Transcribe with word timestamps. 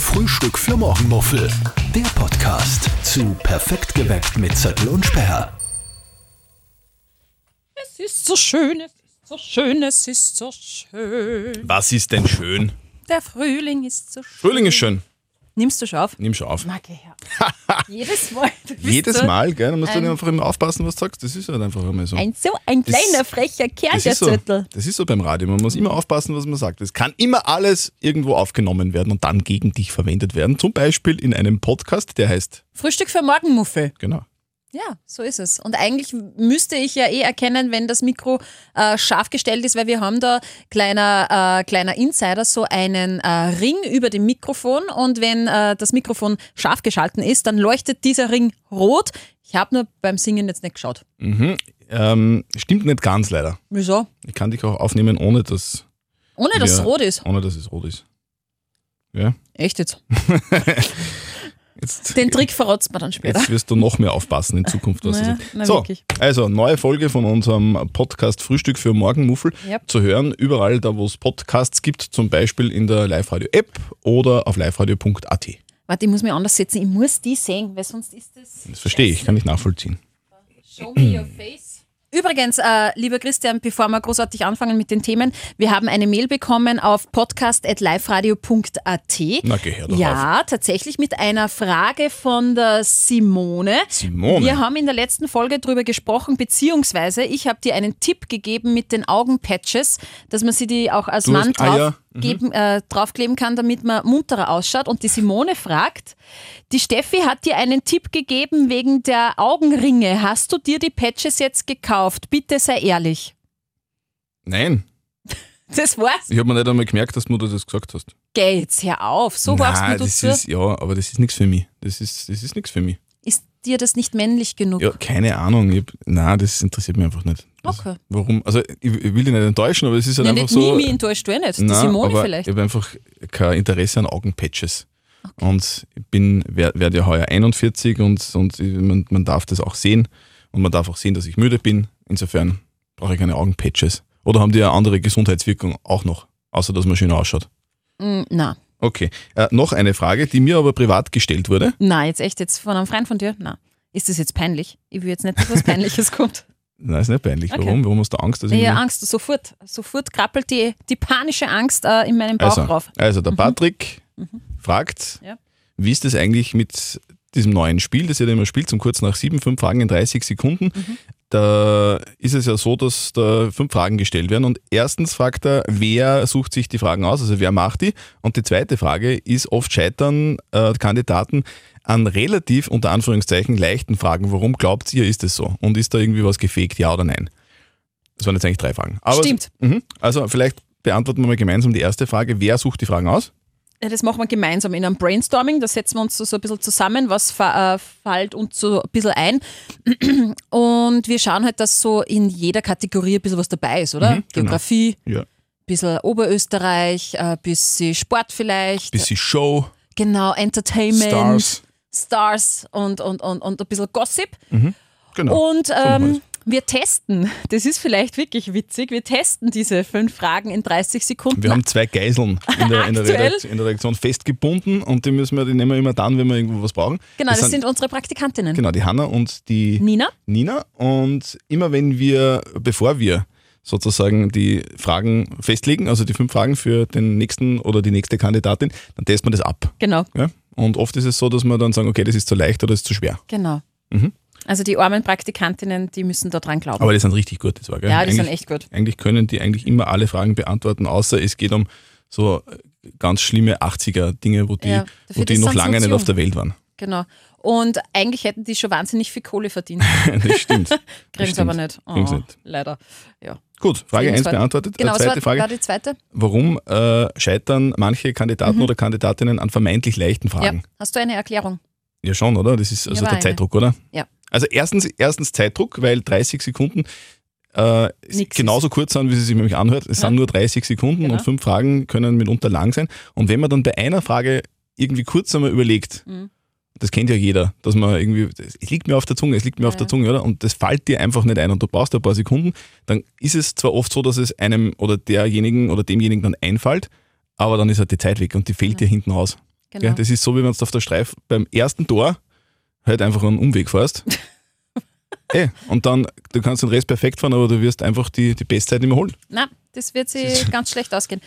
Frühstück 0.00 0.58
für 0.58 0.76
Morgenmuffel. 0.76 1.50
Der 1.94 2.08
Podcast 2.14 2.88
zu 3.02 3.34
Perfekt 3.42 3.94
geweckt 3.94 4.38
mit 4.38 4.56
Zettel 4.56 4.88
und 4.88 5.04
Sperr. 5.04 5.56
Es 7.74 7.98
ist 7.98 8.26
so 8.26 8.36
schön, 8.36 8.80
es 8.80 8.92
ist 8.92 9.28
so 9.28 9.38
schön, 9.38 9.82
es 9.82 10.06
ist 10.06 10.36
so 10.36 10.52
schön. 10.52 11.60
Was 11.64 11.92
ist 11.92 12.12
denn 12.12 12.28
schön? 12.28 12.72
Der 13.08 13.20
Frühling 13.20 13.84
ist 13.84 14.12
so 14.12 14.22
schön. 14.22 14.38
Frühling 14.38 14.66
ist 14.66 14.74
schön. 14.76 15.02
Nimmst 15.58 15.82
du 15.82 15.86
schon 15.86 15.98
auf? 15.98 16.18
Nimm 16.18 16.32
schon 16.34 16.46
auf. 16.48 16.64
Mag 16.64 16.82
ich 16.88 16.98
ja. 17.04 17.48
Jedes 17.88 18.30
Mal. 18.30 18.50
Jedes 18.80 19.22
Mal, 19.22 19.52
gell? 19.52 19.72
Da 19.72 19.76
musst 19.76 19.94
du 19.94 19.98
ein- 19.98 20.06
einfach 20.06 20.26
immer 20.28 20.46
aufpassen, 20.46 20.86
was 20.86 20.94
du 20.94 21.00
sagst. 21.00 21.22
Das 21.22 21.36
ist 21.36 21.48
halt 21.48 21.60
einfach 21.60 21.82
immer 21.82 22.06
so. 22.06 22.16
Ein 22.16 22.32
so 22.40 22.50
ein 22.64 22.82
Das- 22.84 22.94
kleiner, 22.94 23.24
frecher 23.24 23.68
Kerl, 23.68 23.94
das, 23.94 24.02
der 24.04 24.12
ist 24.12 24.18
so 24.20 24.26
Zettel. 24.26 24.66
das 24.72 24.86
ist 24.86 24.96
so 24.96 25.04
beim 25.04 25.20
Radio. 25.20 25.48
Man 25.48 25.58
muss 25.60 25.74
immer 25.76 25.90
aufpassen, 25.92 26.34
was 26.36 26.46
man 26.46 26.56
sagt. 26.56 26.80
Es 26.80 26.92
kann 26.92 27.12
immer 27.16 27.46
alles 27.48 27.92
irgendwo 28.00 28.34
aufgenommen 28.34 28.92
werden 28.94 29.10
und 29.12 29.24
dann 29.24 29.44
gegen 29.44 29.72
dich 29.72 29.92
verwendet 29.92 30.34
werden. 30.34 30.58
Zum 30.58 30.72
Beispiel 30.72 31.18
in 31.18 31.34
einem 31.34 31.60
Podcast, 31.60 32.16
der 32.18 32.28
heißt, 32.28 32.64
Frühstück 32.72 33.10
für 33.10 33.22
Morgenmuffel. 33.22 33.92
genau. 33.98 34.22
Ja, 34.72 34.98
so 35.06 35.22
ist 35.22 35.38
es. 35.40 35.58
Und 35.58 35.74
eigentlich 35.78 36.12
müsste 36.36 36.76
ich 36.76 36.94
ja 36.94 37.06
eh 37.06 37.20
erkennen, 37.22 37.72
wenn 37.72 37.88
das 37.88 38.02
Mikro 38.02 38.38
äh, 38.74 38.98
scharf 38.98 39.30
gestellt 39.30 39.64
ist, 39.64 39.76
weil 39.76 39.86
wir 39.86 40.00
haben 40.00 40.20
da 40.20 40.40
kleiner, 40.70 41.60
äh, 41.60 41.64
kleiner 41.64 41.96
Insider 41.96 42.44
so 42.44 42.64
einen 42.64 43.20
äh, 43.20 43.28
Ring 43.28 43.76
über 43.90 44.10
dem 44.10 44.26
Mikrofon 44.26 44.82
und 44.94 45.22
wenn 45.22 45.46
äh, 45.46 45.74
das 45.74 45.92
Mikrofon 45.94 46.36
scharf 46.54 46.82
geschalten 46.82 47.22
ist, 47.22 47.46
dann 47.46 47.56
leuchtet 47.56 48.04
dieser 48.04 48.30
Ring 48.30 48.52
rot. 48.70 49.10
Ich 49.42 49.56
habe 49.56 49.74
nur 49.74 49.86
beim 50.02 50.18
Singen 50.18 50.46
jetzt 50.48 50.62
nicht 50.62 50.74
geschaut. 50.74 51.06
Ähm, 51.90 52.44
stimmt 52.54 52.84
nicht 52.84 53.00
ganz 53.00 53.30
leider. 53.30 53.58
Wieso? 53.70 54.06
Ich 54.26 54.34
kann 54.34 54.50
dich 54.50 54.62
auch 54.64 54.78
aufnehmen, 54.80 55.16
ohne 55.16 55.42
dass, 55.42 55.86
Ohne 56.36 56.58
dass 56.58 56.72
es 56.72 56.84
rot 56.84 57.00
ist. 57.00 57.24
ohne 57.24 57.40
dass 57.40 57.56
es 57.56 57.72
rot 57.72 57.86
ist. 57.86 58.04
Ja, 59.14 59.34
Echt 59.54 59.78
jetzt? 59.78 60.04
jetzt, 61.80 62.16
Den 62.16 62.30
Trick 62.30 62.50
verrotzt 62.52 62.92
man 62.92 63.00
dann 63.00 63.12
später. 63.12 63.38
jetzt 63.38 63.50
wirst 63.50 63.70
du 63.70 63.76
noch 63.76 63.98
mehr 63.98 64.12
aufpassen 64.12 64.58
in 64.58 64.64
Zukunft. 64.66 65.04
Was 65.04 65.20
Naja, 65.20 65.38
na 65.54 65.64
so, 65.66 65.74
wirklich. 65.74 66.04
also 66.18 66.48
neue 66.48 66.76
Folge 66.76 67.08
von 67.10 67.24
unserem 67.24 67.88
Podcast 67.92 68.42
Frühstück 68.42 68.78
für 68.78 68.92
Morgenmuffel 68.94 69.52
Yep. 69.66 69.82
zu 69.86 70.00
hören, 70.02 70.32
überall 70.32 70.80
da, 70.80 70.96
wo 70.96 71.04
es 71.06 71.16
Podcasts 71.16 71.82
gibt, 71.82 72.02
zum 72.02 72.28
Beispiel 72.30 72.70
in 72.70 72.86
der 72.86 73.08
Live-Radio-App 73.08 73.68
oder 74.02 74.46
auf 74.46 74.56
liveradio.at. 74.56 75.48
Warte, 75.86 76.04
ich 76.04 76.10
muss 76.10 76.22
mich 76.22 76.32
anders 76.32 76.54
setzen. 76.56 76.82
Ich 76.82 76.88
muss 76.88 77.20
die 77.20 77.34
sehen, 77.34 77.74
weil 77.74 77.84
sonst 77.84 78.12
ist 78.12 78.36
das. 78.36 78.64
Das 78.68 78.78
verstehe 78.80 79.06
ich, 79.06 79.24
kann 79.24 79.36
ich 79.36 79.44
nachvollziehen. 79.44 79.98
Show 80.66 80.92
me 80.94 81.18
your 81.18 81.24
face. 81.24 81.80
Übrigens, 82.10 82.56
äh, 82.58 82.90
lieber 82.94 83.18
Christian, 83.18 83.60
bevor 83.60 83.88
wir 83.88 84.00
großartig 84.00 84.44
anfangen 84.46 84.78
mit 84.78 84.90
den 84.90 85.02
Themen, 85.02 85.30
wir 85.58 85.70
haben 85.70 85.88
eine 85.88 86.06
Mail 86.06 86.26
bekommen 86.26 86.78
auf 86.78 87.10
podcast.liveradio.at. 87.12 89.20
Na, 89.42 89.56
geh 89.56 89.70
her 89.72 89.86
doch 89.88 89.94
auf. 89.94 90.00
Ja, 90.00 90.42
tatsächlich 90.46 90.98
mit 90.98 91.18
einer 91.18 91.48
Frage 91.48 92.10
von 92.10 92.54
der 92.54 92.84
Simone. 92.84 93.76
Simone. 93.88 94.44
Wir 94.44 94.58
haben 94.58 94.76
in 94.76 94.86
der 94.86 94.94
letzten 94.94 95.28
Folge 95.28 95.58
drüber 95.58 95.84
gesprochen, 95.84 96.36
beziehungsweise 96.36 97.22
ich 97.24 97.46
habe 97.46 97.58
dir 97.62 97.74
einen 97.74 97.98
Tipp 98.00 98.28
gegeben 98.28 98.74
mit 98.74 98.92
den 98.92 99.06
Augenpatches, 99.06 99.98
dass 100.30 100.42
man 100.42 100.52
sie 100.52 100.66
die 100.66 100.90
auch 100.90 101.08
als 101.08 101.24
Du 101.26 101.36
hast- 101.36 101.58
Mann 101.58 101.80
ah, 101.80 101.94
ja. 102.14 102.20
draufgeben, 102.20 102.52
äh, 102.52 102.82
draufkleben 102.88 103.36
kann, 103.36 103.56
damit 103.56 103.84
man 103.84 104.06
munterer 104.06 104.50
ausschaut. 104.50 104.88
Und 104.88 105.02
die 105.02 105.08
Simone 105.08 105.54
fragt, 105.54 106.16
die 106.72 106.80
Steffi 106.80 107.18
hat 107.18 107.44
dir 107.44 107.56
einen 107.56 107.84
Tipp 107.84 108.12
gegeben 108.12 108.70
wegen 108.70 109.02
der 109.02 109.34
Augenringe. 109.36 110.22
Hast 110.22 110.52
du 110.52 110.58
dir 110.58 110.78
die 110.78 110.90
Patches 110.90 111.38
jetzt 111.38 111.66
gekauft? 111.66 112.30
Bitte 112.30 112.58
sei 112.58 112.78
ehrlich. 112.80 113.34
Nein, 114.44 114.84
Das 115.76 115.98
war's. 115.98 116.30
ich 116.30 116.38
habe 116.38 116.48
mir 116.48 116.54
nicht 116.54 116.68
einmal 116.68 116.86
gemerkt, 116.86 117.16
dass 117.16 117.24
du 117.24 117.36
das 117.36 117.66
gesagt 117.66 117.92
hast. 117.92 118.14
Geh 118.32 118.60
jetzt 118.60 118.82
hör 118.82 119.02
auf. 119.02 119.36
So 119.36 119.58
warst 119.58 119.82
du 119.82 119.96
das 119.98 120.22
ist, 120.22 120.48
ja, 120.48 120.58
aber 120.58 120.94
das 120.94 121.10
ist 121.10 121.18
nichts 121.18 121.34
für 121.34 121.46
mich. 121.46 121.66
Das 121.80 122.00
ist, 122.00 122.28
das 122.28 122.42
ist 122.42 122.56
nichts 122.56 122.70
für 122.70 122.80
mich. 122.80 122.98
Dir 123.64 123.78
das 123.78 123.96
nicht 123.96 124.14
männlich 124.14 124.56
genug? 124.56 124.80
Ja, 124.80 124.90
keine 124.92 125.36
Ahnung. 125.36 125.72
Ich, 125.72 125.84
nein, 126.06 126.38
das 126.38 126.62
interessiert 126.62 126.96
mich 126.96 127.06
einfach 127.06 127.24
nicht. 127.24 127.46
Das, 127.62 127.78
Okay. 127.80 127.96
Warum? 128.08 128.42
Also, 128.44 128.60
ich, 128.60 128.94
ich 128.94 129.14
will 129.14 129.24
dich 129.24 129.32
nicht 129.34 129.42
enttäuschen, 129.42 129.86
aber 129.86 129.96
es 129.96 130.06
ist 130.06 130.18
halt 130.18 130.26
Nein, 130.26 130.38
einfach 130.38 130.54
nicht, 130.54 130.64
so. 130.64 130.74
mich 130.74 130.88
enttäuscht 130.88 131.26
du 131.26 131.32
eh 131.32 131.38
nicht. 131.38 131.58
Die 131.58 131.64
Nein, 131.64 131.80
Simone 131.80 132.10
aber 132.12 132.22
vielleicht. 132.22 132.48
Ich 132.48 132.52
habe 132.52 132.62
einfach 132.62 132.94
kein 133.30 133.58
Interesse 133.58 133.98
an 133.98 134.06
Augenpatches. 134.06 134.86
Und 135.40 135.86
ich 135.96 136.06
bin, 136.06 136.44
werde 136.48 136.78
werd 136.78 136.94
ja 136.94 137.04
heuer 137.06 137.26
41 137.28 137.98
und, 138.00 138.34
und 138.34 138.58
man, 138.60 139.04
man 139.10 139.24
darf 139.24 139.44
das 139.46 139.60
auch 139.60 139.74
sehen. 139.74 140.08
Und 140.52 140.62
man 140.62 140.72
darf 140.72 140.88
auch 140.88 140.96
sehen, 140.96 141.14
dass 141.14 141.26
ich 141.26 141.36
müde 141.36 141.58
bin. 141.58 141.88
Insofern 142.08 142.60
brauche 142.96 143.14
ich 143.14 143.20
keine 143.20 143.34
Augenpatches. 143.34 144.02
Oder 144.24 144.40
haben 144.40 144.52
die 144.52 144.62
eine 144.62 144.72
andere 144.72 145.00
Gesundheitswirkung 145.00 145.76
auch 145.82 146.04
noch? 146.04 146.26
Außer, 146.50 146.72
dass 146.72 146.86
man 146.86 146.96
schön 146.96 147.12
ausschaut. 147.12 147.48
Mm, 147.98 148.22
na, 148.30 148.56
Okay. 148.80 149.10
Äh, 149.34 149.48
noch 149.50 149.72
eine 149.72 149.94
Frage, 149.94 150.26
die 150.26 150.40
mir 150.40 150.56
aber 150.58 150.72
privat 150.72 151.12
gestellt 151.12 151.48
wurde. 151.48 151.72
na, 151.78 152.06
jetzt 152.06 152.20
echt 152.20 152.40
jetzt 152.40 152.58
von 152.58 152.76
einem 152.76 152.86
Freund 152.86 153.08
von 153.08 153.18
dir? 153.18 153.34
Na. 153.38 153.58
Ist 153.92 154.08
das 154.08 154.18
jetzt 154.18 154.34
peinlich? 154.34 154.78
Ich 154.90 155.02
will 155.02 155.08
jetzt 155.08 155.24
nicht, 155.24 155.38
dass 155.38 155.50
was 155.50 155.62
Peinliches 155.62 156.12
kommt. 156.12 156.44
Nein, 156.80 157.00
ist 157.00 157.08
nicht 157.08 157.22
peinlich. 157.22 157.52
Okay. 157.52 157.64
Warum? 157.66 157.84
Warum 157.84 157.98
hast 157.98 158.12
du 158.12 158.18
Angst? 158.18 158.42
Dass 158.42 158.52
ich 158.52 158.60
Ja, 158.60 158.74
mir- 158.74 158.80
Angst, 158.80 159.00
sofort. 159.04 159.56
Sofort 159.64 160.12
krabbelt 160.12 160.48
die, 160.50 160.74
die 160.88 160.94
panische 160.96 161.48
Angst 161.48 161.84
äh, 161.84 162.02
in 162.08 162.16
meinem 162.18 162.38
Bauch 162.38 162.56
also, 162.56 162.62
rauf. 162.62 162.90
also, 162.96 163.20
der 163.20 163.32
Patrick 163.32 164.00
fragt, 164.60 165.18
Ja. 165.24 165.38
wie 165.76 165.90
ist 165.90 166.04
das 166.04 166.14
eigentlich 166.14 166.54
mit 166.54 167.00
diesem 167.34 167.52
neuen 167.52 167.80
Spiel, 167.80 168.06
das 168.06 168.20
ihr 168.20 168.26
da 168.26 168.32
immer 168.32 168.46
spielt, 168.46 168.68
zum 168.70 168.78
kurz 168.78 169.02
nach 169.02 169.16
sieben, 169.16 169.40
fünf 169.40 169.60
Fragen 169.60 169.80
in 169.80 169.88
30 169.88 170.22
Sekunden. 170.24 170.66
Mhm. 170.74 170.98
Da 171.30 172.00
ist 172.18 172.34
es 172.34 172.46
ja 172.46 172.56
so, 172.56 172.74
dass 172.76 173.12
da 173.12 173.50
fünf 173.50 173.72
Fragen 173.72 173.98
gestellt 173.98 174.30
werden. 174.30 174.44
Und 174.44 174.60
erstens 174.70 175.12
fragt 175.12 175.44
er, 175.44 175.62
wer 175.66 176.26
sucht 176.26 176.54
sich 176.54 176.68
die 176.68 176.78
Fragen 176.78 177.04
aus, 177.04 177.20
also 177.20 177.38
wer 177.38 177.52
macht 177.52 177.82
die? 177.82 177.92
Und 178.22 178.36
die 178.36 178.42
zweite 178.42 178.78
Frage 178.78 179.14
ist, 179.14 179.52
oft 179.52 179.70
scheitern 179.70 180.38
äh, 180.52 180.72
Kandidaten 180.72 181.44
an 181.82 182.06
relativ, 182.06 182.68
unter 182.68 182.90
Anführungszeichen, 182.90 183.56
leichten 183.56 183.96
Fragen. 183.96 184.32
Warum 184.32 184.54
glaubt 184.54 184.92
ihr, 184.94 185.06
ist 185.06 185.22
es 185.22 185.34
so? 185.36 185.54
Und 185.60 185.76
ist 185.76 185.92
da 185.92 185.98
irgendwie 185.98 186.24
was 186.24 186.38
gefegt, 186.38 186.78
ja 186.78 186.92
oder 186.92 187.04
nein? 187.04 187.28
Das 188.16 188.26
waren 188.26 188.34
jetzt 188.34 188.44
eigentlich 188.44 188.58
drei 188.58 188.74
Fragen. 188.74 188.98
Aber, 189.02 189.22
Stimmt. 189.22 189.48
Mhm. 189.58 189.82
Also 190.00 190.28
vielleicht 190.28 190.58
beantworten 190.82 191.22
wir 191.22 191.28
mal 191.28 191.36
gemeinsam 191.36 191.72
die 191.72 191.80
erste 191.80 192.06
Frage. 192.06 192.40
Wer 192.40 192.58
sucht 192.58 192.80
die 192.80 192.86
Fragen 192.86 193.08
aus? 193.08 193.32
Ja, 193.82 193.88
das 193.88 194.02
machen 194.02 194.18
wir 194.18 194.26
gemeinsam 194.26 194.74
in 194.74 194.84
einem 194.84 194.96
Brainstorming. 194.96 195.60
Da 195.60 195.68
setzen 195.68 195.96
wir 195.98 196.02
uns 196.02 196.16
so, 196.16 196.24
so 196.24 196.36
ein 196.36 196.40
bisschen 196.40 196.60
zusammen, 196.60 197.08
was 197.08 197.38
äh, 197.38 197.78
fällt 198.02 198.34
uns 198.34 198.58
so 198.58 198.82
ein 198.82 198.88
bisschen 198.90 199.12
ein. 199.12 199.40
Und 200.50 201.06
wir 201.06 201.18
schauen 201.20 201.44
halt, 201.44 201.60
dass 201.60 201.80
so 201.80 202.02
in 202.02 202.28
jeder 202.28 202.60
Kategorie 202.60 203.16
ein 203.16 203.20
bisschen 203.20 203.38
was 203.38 203.48
dabei 203.48 203.82
ist, 203.82 203.94
oder? 203.94 204.16
Mhm, 204.16 204.24
genau. 204.32 204.44
Geografie, 204.46 204.96
Ja. 205.06 205.20
ein 205.20 205.26
bisschen 205.66 205.98
Oberösterreich, 206.00 207.20
ein 207.20 207.38
bisschen 207.38 207.94
Sport 207.94 208.32
vielleicht. 208.32 208.90
Bisschen 208.90 209.16
Show, 209.16 209.66
genau, 209.94 210.32
Entertainment. 210.34 211.10
Stars. 211.12 211.62
Stars 211.94 212.66
und, 212.72 213.00
und, 213.00 213.22
und, 213.22 213.40
und 213.42 213.60
ein 213.60 213.66
bisschen 213.66 213.86
Gossip. 213.92 214.30
Genau. 215.14 215.50
Und 215.50 215.70
ähm, 215.70 216.20
wir 216.50 216.64
testen, 216.64 217.30
das 217.50 217.66
ist 217.66 217.78
vielleicht 217.78 218.16
wirklich 218.16 218.54
witzig, 218.54 218.90
wir 218.90 219.04
testen 219.04 219.50
diese 219.50 219.84
fünf 219.84 220.14
Fragen 220.14 220.50
in 220.50 220.62
30 220.62 221.04
Sekunden. 221.04 221.42
Wir 221.42 221.50
haben 221.50 221.66
zwei 221.66 221.84
Geiseln 221.84 222.40
in 222.58 222.68
der, 222.70 222.86
in, 222.86 222.94
der? 222.94 223.04
Redaktion, 223.04 223.52
in 223.52 223.58
der 223.58 223.66
Redaktion 223.66 223.94
festgebunden 223.94 224.82
und 224.82 225.04
die 225.04 225.10
müssen 225.10 225.36
wir, 225.36 225.44
die 225.44 225.52
nehmen 225.52 225.72
wir 225.72 225.78
immer 225.78 225.92
dann, 225.92 226.16
wenn 226.16 226.26
wir 226.26 226.36
irgendwo 226.36 226.62
was 226.62 226.72
brauchen. 226.72 226.98
genau, 227.18 227.32
das, 227.32 227.50
sind, 227.50 227.64
unsere 227.66 227.88
Praktikantinnen. 227.88 228.54
genau 228.54 228.70
die 228.70 228.82
Hanna 228.82 229.04
und 229.04 229.48
die 229.48 229.78
Nina? 229.80 230.08
Nina. 230.26 230.64
Und 230.74 231.38
immer 231.48 231.70
wenn 231.70 231.98
wir, 231.98 232.40
bevor 232.58 232.98
wir 232.98 233.26
sozusagen 233.62 234.30
die 234.30 234.62
Fragen 234.78 235.28
festlegen, 235.40 235.88
also 235.88 236.04
die 236.04 236.14
fünf 236.14 236.32
Fragen 236.32 236.56
für 236.56 236.86
den 236.86 237.18
nächsten 237.18 237.58
oder 237.58 237.82
die 237.82 237.90
nächste 237.90 238.16
Kandidatin, 238.16 238.72
dann 238.96 239.04
testen 239.04 239.26
wir 239.26 239.32
das 239.32 239.42
ab. 239.42 239.74
Genau, 239.78 240.04
Ja? 240.16 240.30
Und 240.56 240.78
oft 240.78 240.96
ist 240.96 241.04
es 241.04 241.18
so, 241.18 241.28
dass 241.28 241.44
wir 241.44 241.58
dann 241.58 241.72
sagen, 241.72 241.88
okay, 241.88 242.04
das 242.04 242.14
ist 242.14 242.26
zu 242.26 242.34
leicht 242.34 242.62
oder 242.62 242.72
das 242.72 242.80
ist 242.80 242.86
zu 242.86 242.94
schwer. 242.94 243.18
genau. 243.28 243.60
Mhm. 243.90 244.12
Also 244.48 244.62
die 244.64 244.76
armen 244.78 245.02
Praktikantinnen, 245.02 245.90
die 245.90 246.04
müssen 246.04 246.30
da 246.30 246.40
dran 246.40 246.58
glauben. 246.60 246.82
Aber 246.82 246.92
die 246.92 246.98
sind 246.98 247.12
richtig 247.12 247.38
gut, 247.38 247.60
das 247.60 247.68
war 247.68 247.78
gell? 247.80 247.90
ja, 247.90 248.04
die 248.04 248.12
sind 248.12 248.20
Eigentlich- 248.22 248.32
echt 248.32 248.46
gut. 248.48 248.66
Eigentlich 248.70 248.96
können 248.96 249.26
die 249.26 249.40
eigentlich 249.40 249.66
immer 249.66 249.88
alle 249.88 250.06
Fragen 250.08 250.34
beantworten, 250.34 250.86
außer 250.86 251.22
es 251.22 251.36
geht 251.36 251.52
um 251.52 251.66
so 252.08 252.42
ganz 252.98 253.20
schlimme 253.20 253.60
80er-Dinge, 253.60 254.48
wo 254.48 254.56
die, 254.56 254.68
Ja, 254.70 254.84
wo 255.14 255.24
die 255.24 255.38
noch 255.38 255.48
sind 255.50 255.56
lange 255.58 255.78
nicht 255.80 255.92
auf 255.92 256.04
der 256.04 256.16
Welt 256.16 256.34
waren. 256.34 256.54
Genau. 256.78 257.04
Und 257.40 257.78
eigentlich 257.92 258.24
hätten 258.24 258.44
die 258.44 258.56
schon 258.56 258.70
wahnsinnig 258.70 259.12
viel 259.12 259.22
Kohle 259.22 259.50
verdient. 259.50 259.84
das 260.24 260.40
stimmt. 260.40 260.70
Kriegen 261.12 261.34
sie 261.34 261.40
aber 261.40 261.54
nicht. 261.54 261.80
Oh, 261.86 261.94
nicht. 261.94 262.38
leider. 262.44 262.78
Ja. 263.22 263.38
Gut, 263.60 263.84
Frage 263.86 264.08
1 264.08 264.16
Jedenfalls. 264.18 264.36
beantwortet. 264.36 264.78
Genau, 264.78 264.96
zweite 264.96 265.16
war, 265.16 265.22
Frage. 265.22 265.40
war 265.40 265.48
die 265.48 265.60
zweite? 265.60 265.96
Warum 266.12 266.58
äh, 266.66 267.08
scheitern 267.18 267.74
manche 267.76 268.12
Kandidaten 268.12 268.62
oder 268.62 268.74
Kandidatinnen 268.74 269.38
an 269.38 269.50
vermeintlich 269.50 269.96
leichten 269.96 270.28
Mhm. 270.28 270.32
Ja. 270.32 270.38
Fragen? 270.40 270.62
Hast 270.78 270.96
du 270.96 271.00
eine 271.00 271.14
Erklärung? 271.14 271.58
Ja, 272.02 272.14
schon, 272.14 272.36
oder? 272.36 272.56
Das 272.56 272.70
ist 272.72 272.86
also 272.88 273.00
war 273.02 273.08
der 273.10 273.16
eine. 273.16 273.22
Zeitdruck, 273.22 273.54
oder? 273.56 273.74
Ja. 273.92 274.06
Also 274.30 274.46
erstens, 274.50 274.86
erstens 274.98 275.32
Zeitdruck, 275.32 275.80
weil 275.82 276.00
30 276.02 276.42
Sekunden 276.42 276.84
äh, 277.54 277.88
genauso 278.34 278.68
kurz 278.68 278.92
sind, 278.92 279.10
wie 279.10 279.14
sie 279.14 279.22
sich 279.22 279.34
nämlich 279.34 279.56
anhört. 279.56 279.86
Es 279.86 280.02
Ja. 280.02 280.08
sind 280.08 280.16
nur 280.16 280.26
30 280.26 280.64
Sekunden 280.64 281.02
Genau. 281.02 281.14
und 281.14 281.22
fünf 281.22 281.42
Fragen 281.42 281.86
können 281.86 282.16
mitunter 282.16 282.50
lang 282.50 282.72
sein. 282.72 282.88
Und 283.14 283.28
wenn 283.28 283.40
man 283.40 283.50
dann 283.50 283.62
bei 283.62 283.76
einer 283.76 284.02
Frage 284.02 284.42
irgendwie 284.76 285.02
kurz 285.02 285.34
einmal 285.34 285.50
überlegt, 285.50 286.04
Mhm. 286.06 286.30
das 286.78 286.90
kennt 286.90 287.10
ja 287.10 287.16
jeder, 287.16 287.54
dass 287.62 287.74
man 287.74 287.98
irgendwie, 287.98 288.28
es 288.38 288.70
liegt 288.70 288.86
mir 288.86 288.96
auf 288.96 289.06
der 289.06 289.16
Zunge, 289.16 289.34
es 289.36 289.44
liegt 289.44 289.58
mir 289.58 289.66
auf 289.66 289.74
Ja. 289.74 289.78
der 289.78 289.88
Zunge, 289.88 290.08
oder? 290.10 290.22
Und 290.22 290.44
das 290.44 290.52
fällt 290.52 290.86
dir 290.86 291.00
einfach 291.00 291.24
nicht 291.24 291.38
ein 291.38 291.50
und 291.50 291.60
du 291.62 291.66
brauchst 291.66 291.94
ein 291.94 292.02
paar 292.02 292.14
Sekunden, 292.14 292.52
dann 292.86 293.02
ist 293.18 293.34
es 293.34 293.54
zwar 293.54 293.72
oft 293.72 293.92
so, 293.92 294.02
dass 294.02 294.18
es 294.18 294.38
einem 294.38 294.74
oder 294.76 294.96
derjenigen 294.98 295.70
oder 295.70 295.82
demjenigen 295.82 296.22
dann 296.22 296.36
einfällt, 296.40 296.88
aber 297.38 297.56
dann 297.56 297.68
ist 297.70 297.78
halt 297.78 297.90
die 297.90 297.98
Zeit 297.98 298.20
weg 298.20 298.34
und 298.36 298.46
die 298.46 298.54
fällt 298.54 298.78
dir 298.78 298.86
hinten 298.86 299.10
raus. 299.10 299.36
Genau. 299.70 299.80
Gell? 299.82 299.94
Das 299.96 300.10
ist 300.10 300.22
so, 300.22 300.34
wie 300.36 300.44
wenn 300.44 300.52
du 300.52 300.62
auf 300.62 300.70
der 300.70 300.80
Streif 300.80 301.14
beim 301.28 301.46
ersten 301.50 301.86
Tor 301.86 302.18
halt 302.84 303.02
einfach 303.02 303.22
einen 303.22 303.38
Umweg 303.38 303.70
fährst. 303.70 304.04
Ey, 305.32 305.50
und 305.68 305.84
dann, 305.84 306.06
du 306.32 306.40
kannst 306.40 306.62
den 306.62 306.70
Rest 306.70 306.86
perfekt 306.86 307.20
fahren, 307.20 307.34
aber 307.34 307.48
du 307.48 307.60
wirst 307.60 307.82
einfach 307.82 308.08
die, 308.08 308.34
die 308.34 308.44
Bestzeit 308.44 308.80
nicht 308.80 308.88
mehr 308.88 308.96
holen. 308.96 309.14
Na, 309.28 309.48
das 309.72 309.92
wird 309.92 310.08
sich 310.08 310.50
ganz 310.50 310.70
schlecht 310.70 310.94
ausgehen. 310.94 311.20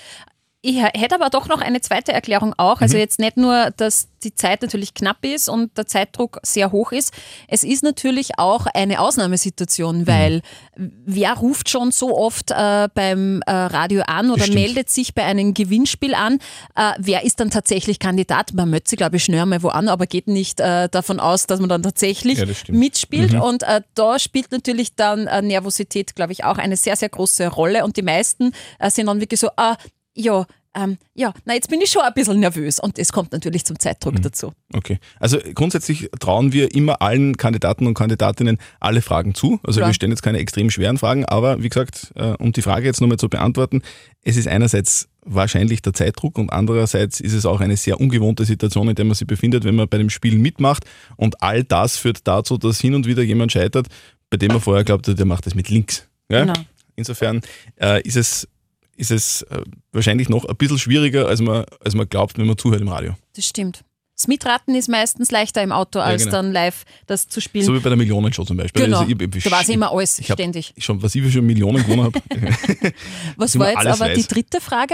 Ich 0.63 0.79
hätte 0.79 1.15
aber 1.15 1.31
doch 1.31 1.47
noch 1.47 1.59
eine 1.59 1.81
zweite 1.81 2.11
Erklärung 2.11 2.53
auch. 2.55 2.81
Also 2.81 2.95
jetzt 2.95 3.17
nicht 3.17 3.35
nur, 3.35 3.71
dass 3.77 4.09
die 4.23 4.35
Zeit 4.35 4.61
natürlich 4.61 4.93
knapp 4.93 5.25
ist 5.25 5.49
und 5.49 5.75
der 5.75 5.87
Zeitdruck 5.87 6.39
sehr 6.43 6.71
hoch 6.71 6.91
ist. 6.91 7.13
Es 7.47 7.63
ist 7.63 7.81
natürlich 7.81 8.37
auch 8.37 8.67
eine 8.67 8.99
Ausnahmesituation, 8.99 10.05
weil 10.05 10.43
wer 10.75 11.33
ruft 11.33 11.69
schon 11.69 11.91
so 11.91 12.15
oft 12.15 12.51
äh, 12.51 12.87
beim 12.93 13.41
äh, 13.47 13.51
Radio 13.51 14.03
an 14.05 14.29
oder 14.29 14.43
stimmt. 14.43 14.53
meldet 14.53 14.91
sich 14.91 15.15
bei 15.15 15.23
einem 15.23 15.55
Gewinnspiel 15.55 16.13
an? 16.13 16.37
Äh, 16.75 16.91
wer 16.99 17.23
ist 17.23 17.39
dann 17.39 17.49
tatsächlich 17.49 17.97
Kandidat? 17.97 18.53
Man 18.53 18.69
möchte, 18.69 18.95
glaube 18.95 19.15
ich, 19.15 19.23
schnell 19.23 19.43
mal 19.47 19.63
wo 19.63 19.69
an, 19.69 19.89
aber 19.89 20.05
geht 20.05 20.27
nicht 20.27 20.59
äh, 20.59 20.89
davon 20.89 21.19
aus, 21.19 21.47
dass 21.47 21.59
man 21.59 21.69
dann 21.69 21.81
tatsächlich 21.81 22.37
Ja, 22.37 22.45
mitspielt. 22.67 23.33
Und 23.33 23.63
äh, 23.63 23.81
da 23.95 24.19
spielt 24.19 24.51
natürlich 24.51 24.95
dann 24.95 25.25
äh, 25.25 25.41
Nervosität, 25.41 26.15
glaube 26.15 26.33
ich, 26.33 26.43
auch 26.43 26.59
eine 26.59 26.77
sehr, 26.77 26.95
sehr 26.95 27.09
große 27.09 27.47
Rolle. 27.47 27.83
Und 27.83 27.97
die 27.97 28.03
meisten 28.03 28.51
sind 28.89 29.07
dann 29.07 29.19
wirklich 29.19 29.39
so, 29.39 29.49
ah, 29.57 29.75
ja, 30.15 30.45
ähm, 30.73 30.97
ja, 31.13 31.33
na 31.43 31.53
jetzt 31.53 31.69
bin 31.69 31.81
ich 31.81 31.89
schon 31.89 32.01
ein 32.01 32.13
bisschen 32.13 32.39
nervös. 32.39 32.79
Und 32.79 32.97
es 32.97 33.11
kommt 33.11 33.33
natürlich 33.33 33.65
zum 33.65 33.77
Zeitdruck 33.77 34.13
Mhm. 34.13 34.21
dazu. 34.21 34.53
Okay. 34.73 34.99
Also 35.19 35.37
grundsätzlich 35.53 36.09
trauen 36.19 36.53
wir 36.53 36.73
immer 36.73 37.01
allen 37.01 37.35
Kandidaten 37.35 37.87
und 37.87 37.93
Kandidatinnen 37.93 38.57
alle 38.79 39.01
Fragen 39.01 39.35
zu. 39.35 39.59
Also 39.63 39.79
Klar. 39.79 39.89
wir 39.89 39.93
stellen 39.93 40.13
jetzt 40.13 40.21
keine 40.21 40.37
extrem 40.37 40.69
schweren 40.69 40.97
Fragen, 40.97 41.25
aber 41.25 41.61
wie 41.61 41.67
gesagt, 41.67 42.13
äh, 42.15 42.35
um 42.39 42.53
die 42.53 42.61
Frage 42.61 42.85
jetzt 42.85 43.01
nochmal 43.01 43.17
zu 43.17 43.27
beantworten, 43.27 43.81
es 44.23 44.37
ist 44.37 44.47
einerseits 44.47 45.09
wahrscheinlich 45.25 45.81
der 45.81 45.93
Zeitdruck 45.93 46.37
und 46.37 46.49
andererseits 46.51 47.19
ist 47.19 47.33
es 47.33 47.45
auch 47.45 47.59
eine 47.59 47.75
sehr 47.75 47.99
ungewohnte 47.99 48.45
Situation, 48.45 48.87
in 48.87 48.95
der 48.95 49.03
man 49.05 49.13
sich 49.15 49.27
befindet, 49.27 49.65
wenn 49.65 49.75
man 49.75 49.89
bei 49.89 49.97
dem 49.97 50.09
Spiel 50.09 50.37
mitmacht 50.37 50.85
und 51.17 51.43
all 51.43 51.63
das 51.65 51.97
führt 51.97 52.25
dazu, 52.27 52.57
dass 52.57 52.79
hin 52.79 52.95
und 52.95 53.05
wieder 53.05 53.21
jemand 53.23 53.51
scheitert, 53.51 53.87
bei 54.29 54.37
dem 54.37 54.47
man 54.53 54.61
vorher 54.61 54.83
glaubt, 54.85 55.05
der 55.07 55.25
macht 55.25 55.45
das 55.45 55.53
mit 55.53 55.69
links. 55.69 56.07
Ja? 56.29 56.45
Genau. 56.45 56.53
Insofern 56.95 57.41
äh, 57.79 58.01
ist 58.03 58.15
es, 58.15 58.47
ist 58.95 59.11
es 59.11 59.41
äh, 59.43 59.61
wahrscheinlich 59.91 60.29
noch 60.29 60.45
ein 60.45 60.55
bisschen 60.55 60.77
schwieriger, 60.77 61.27
als 61.27 61.41
man, 61.41 61.65
als 61.83 61.95
man 61.95 62.07
glaubt, 62.07 62.37
wenn 62.37 62.45
man 62.45 62.57
zuhört 62.57 62.81
im 62.81 62.87
Radio. 62.87 63.15
Das 63.35 63.45
stimmt. 63.45 63.83
Das 64.21 64.27
Mitraten 64.27 64.75
ist 64.75 64.87
meistens 64.87 65.31
leichter 65.31 65.63
im 65.63 65.71
Auto, 65.71 65.99
als 65.99 66.25
genau. 66.25 66.37
dann 66.37 66.51
live 66.51 66.85
das 67.07 67.27
zu 67.27 67.41
spielen. 67.41 67.65
So 67.65 67.73
wie 67.73 67.79
bei 67.79 67.89
der 67.89 67.97
Millionenshow 67.97 68.43
zum 68.43 68.55
Beispiel. 68.55 68.85
genau. 68.85 68.99
Also 68.99 69.11
ich, 69.11 69.35
ich, 69.35 69.43
da 69.43 69.49
weiß 69.49 69.69
ich 69.69 69.73
immer 69.73 69.91
alles, 69.91 70.19
ich 70.19 70.27
ständig. 70.27 70.75
Schon, 70.77 71.01
was 71.01 71.15
ich 71.15 71.33
schon 71.33 71.43
Millionen 71.43 71.83
gewonnen 71.83 72.03
habe. 72.03 72.21
Was 73.37 73.57
war 73.57 73.69
jetzt 73.69 73.87
aber 73.87 74.11
weiß. 74.11 74.19
die 74.19 74.27
dritte 74.27 74.61
Frage? 74.61 74.93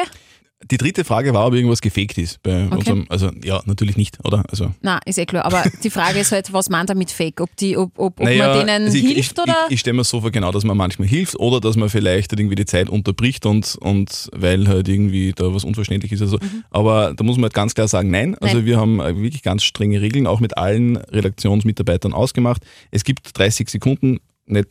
Die 0.72 0.78
dritte 0.78 1.04
Frage 1.04 1.36
war, 1.36 1.46
ob 1.46 1.54
irgendwas 1.54 1.82
gefaked 1.82 2.18
ist 2.18 2.42
bei 2.42 2.66
Okay. 2.66 2.76
unserem, 2.76 3.06
also 3.10 3.30
ja, 3.44 3.62
natürlich 3.68 3.96
nicht, 3.96 4.18
oder? 4.26 4.44
Also, 4.50 4.74
Na, 4.82 5.00
ist 5.06 5.20
eh 5.20 5.26
klar. 5.28 5.46
Aber 5.46 5.64
die 5.84 5.92
Frage 5.92 6.18
ist 6.20 6.32
halt, 6.32 6.52
was 6.52 6.68
man 6.70 6.88
damit 6.88 7.12
fake? 7.12 7.42
Ob, 7.42 7.56
die, 7.58 7.78
ob, 7.78 7.92
ob, 8.00 8.20
ob 8.20 8.26
naja, 8.26 8.48
man 8.48 8.66
denen 8.66 8.86
also 8.86 8.98
ich, 8.98 9.06
hilft 9.06 9.38
ich, 9.38 9.44
oder? 9.44 9.66
Ich, 9.68 9.76
ich 9.76 9.80
stelle 9.82 9.98
mir 9.98 10.04
so 10.04 10.20
vor, 10.20 10.32
genau, 10.32 10.52
dass 10.52 10.64
man 10.64 10.76
manchmal 10.76 11.08
hilft 11.08 11.36
oder 11.40 11.60
dass 11.62 11.76
man 11.76 11.90
vielleicht 11.90 12.32
halt 12.32 12.40
irgendwie 12.40 12.56
die 12.56 12.66
Zeit 12.66 12.90
unterbricht 12.90 13.46
und, 13.46 13.76
und 13.82 14.30
weil 14.34 14.68
halt 14.68 14.88
irgendwie 14.90 15.32
da 15.36 15.54
was 15.54 15.64
unverständlich 15.64 16.12
ist. 16.12 16.22
Also. 16.22 16.40
Aber 16.72 17.14
da 17.16 17.24
muss 17.24 17.38
man 17.38 17.44
halt 17.44 17.54
ganz 17.54 17.76
klar 17.76 17.88
sagen, 17.88 18.10
nein. 18.10 18.34
Also 18.42 18.56
Mhm. 18.58 18.62
Nein. 18.62 18.66
wir 18.66 18.78
haben 18.80 19.00
äh, 19.00 19.16
wirklich 19.22 19.44
ganz 19.44 19.64
strenge 19.64 20.02
Regeln, 20.02 20.26
auch 20.26 20.40
mit 20.40 20.58
allen 20.58 20.98
Redaktionsmitarbeitern 20.98 22.14
ausgemacht. 22.14 22.64
Es 22.90 23.04
gibt 23.04 23.38
30 23.38 23.70
Sekunden, 23.70 24.20
nicht 24.48 24.70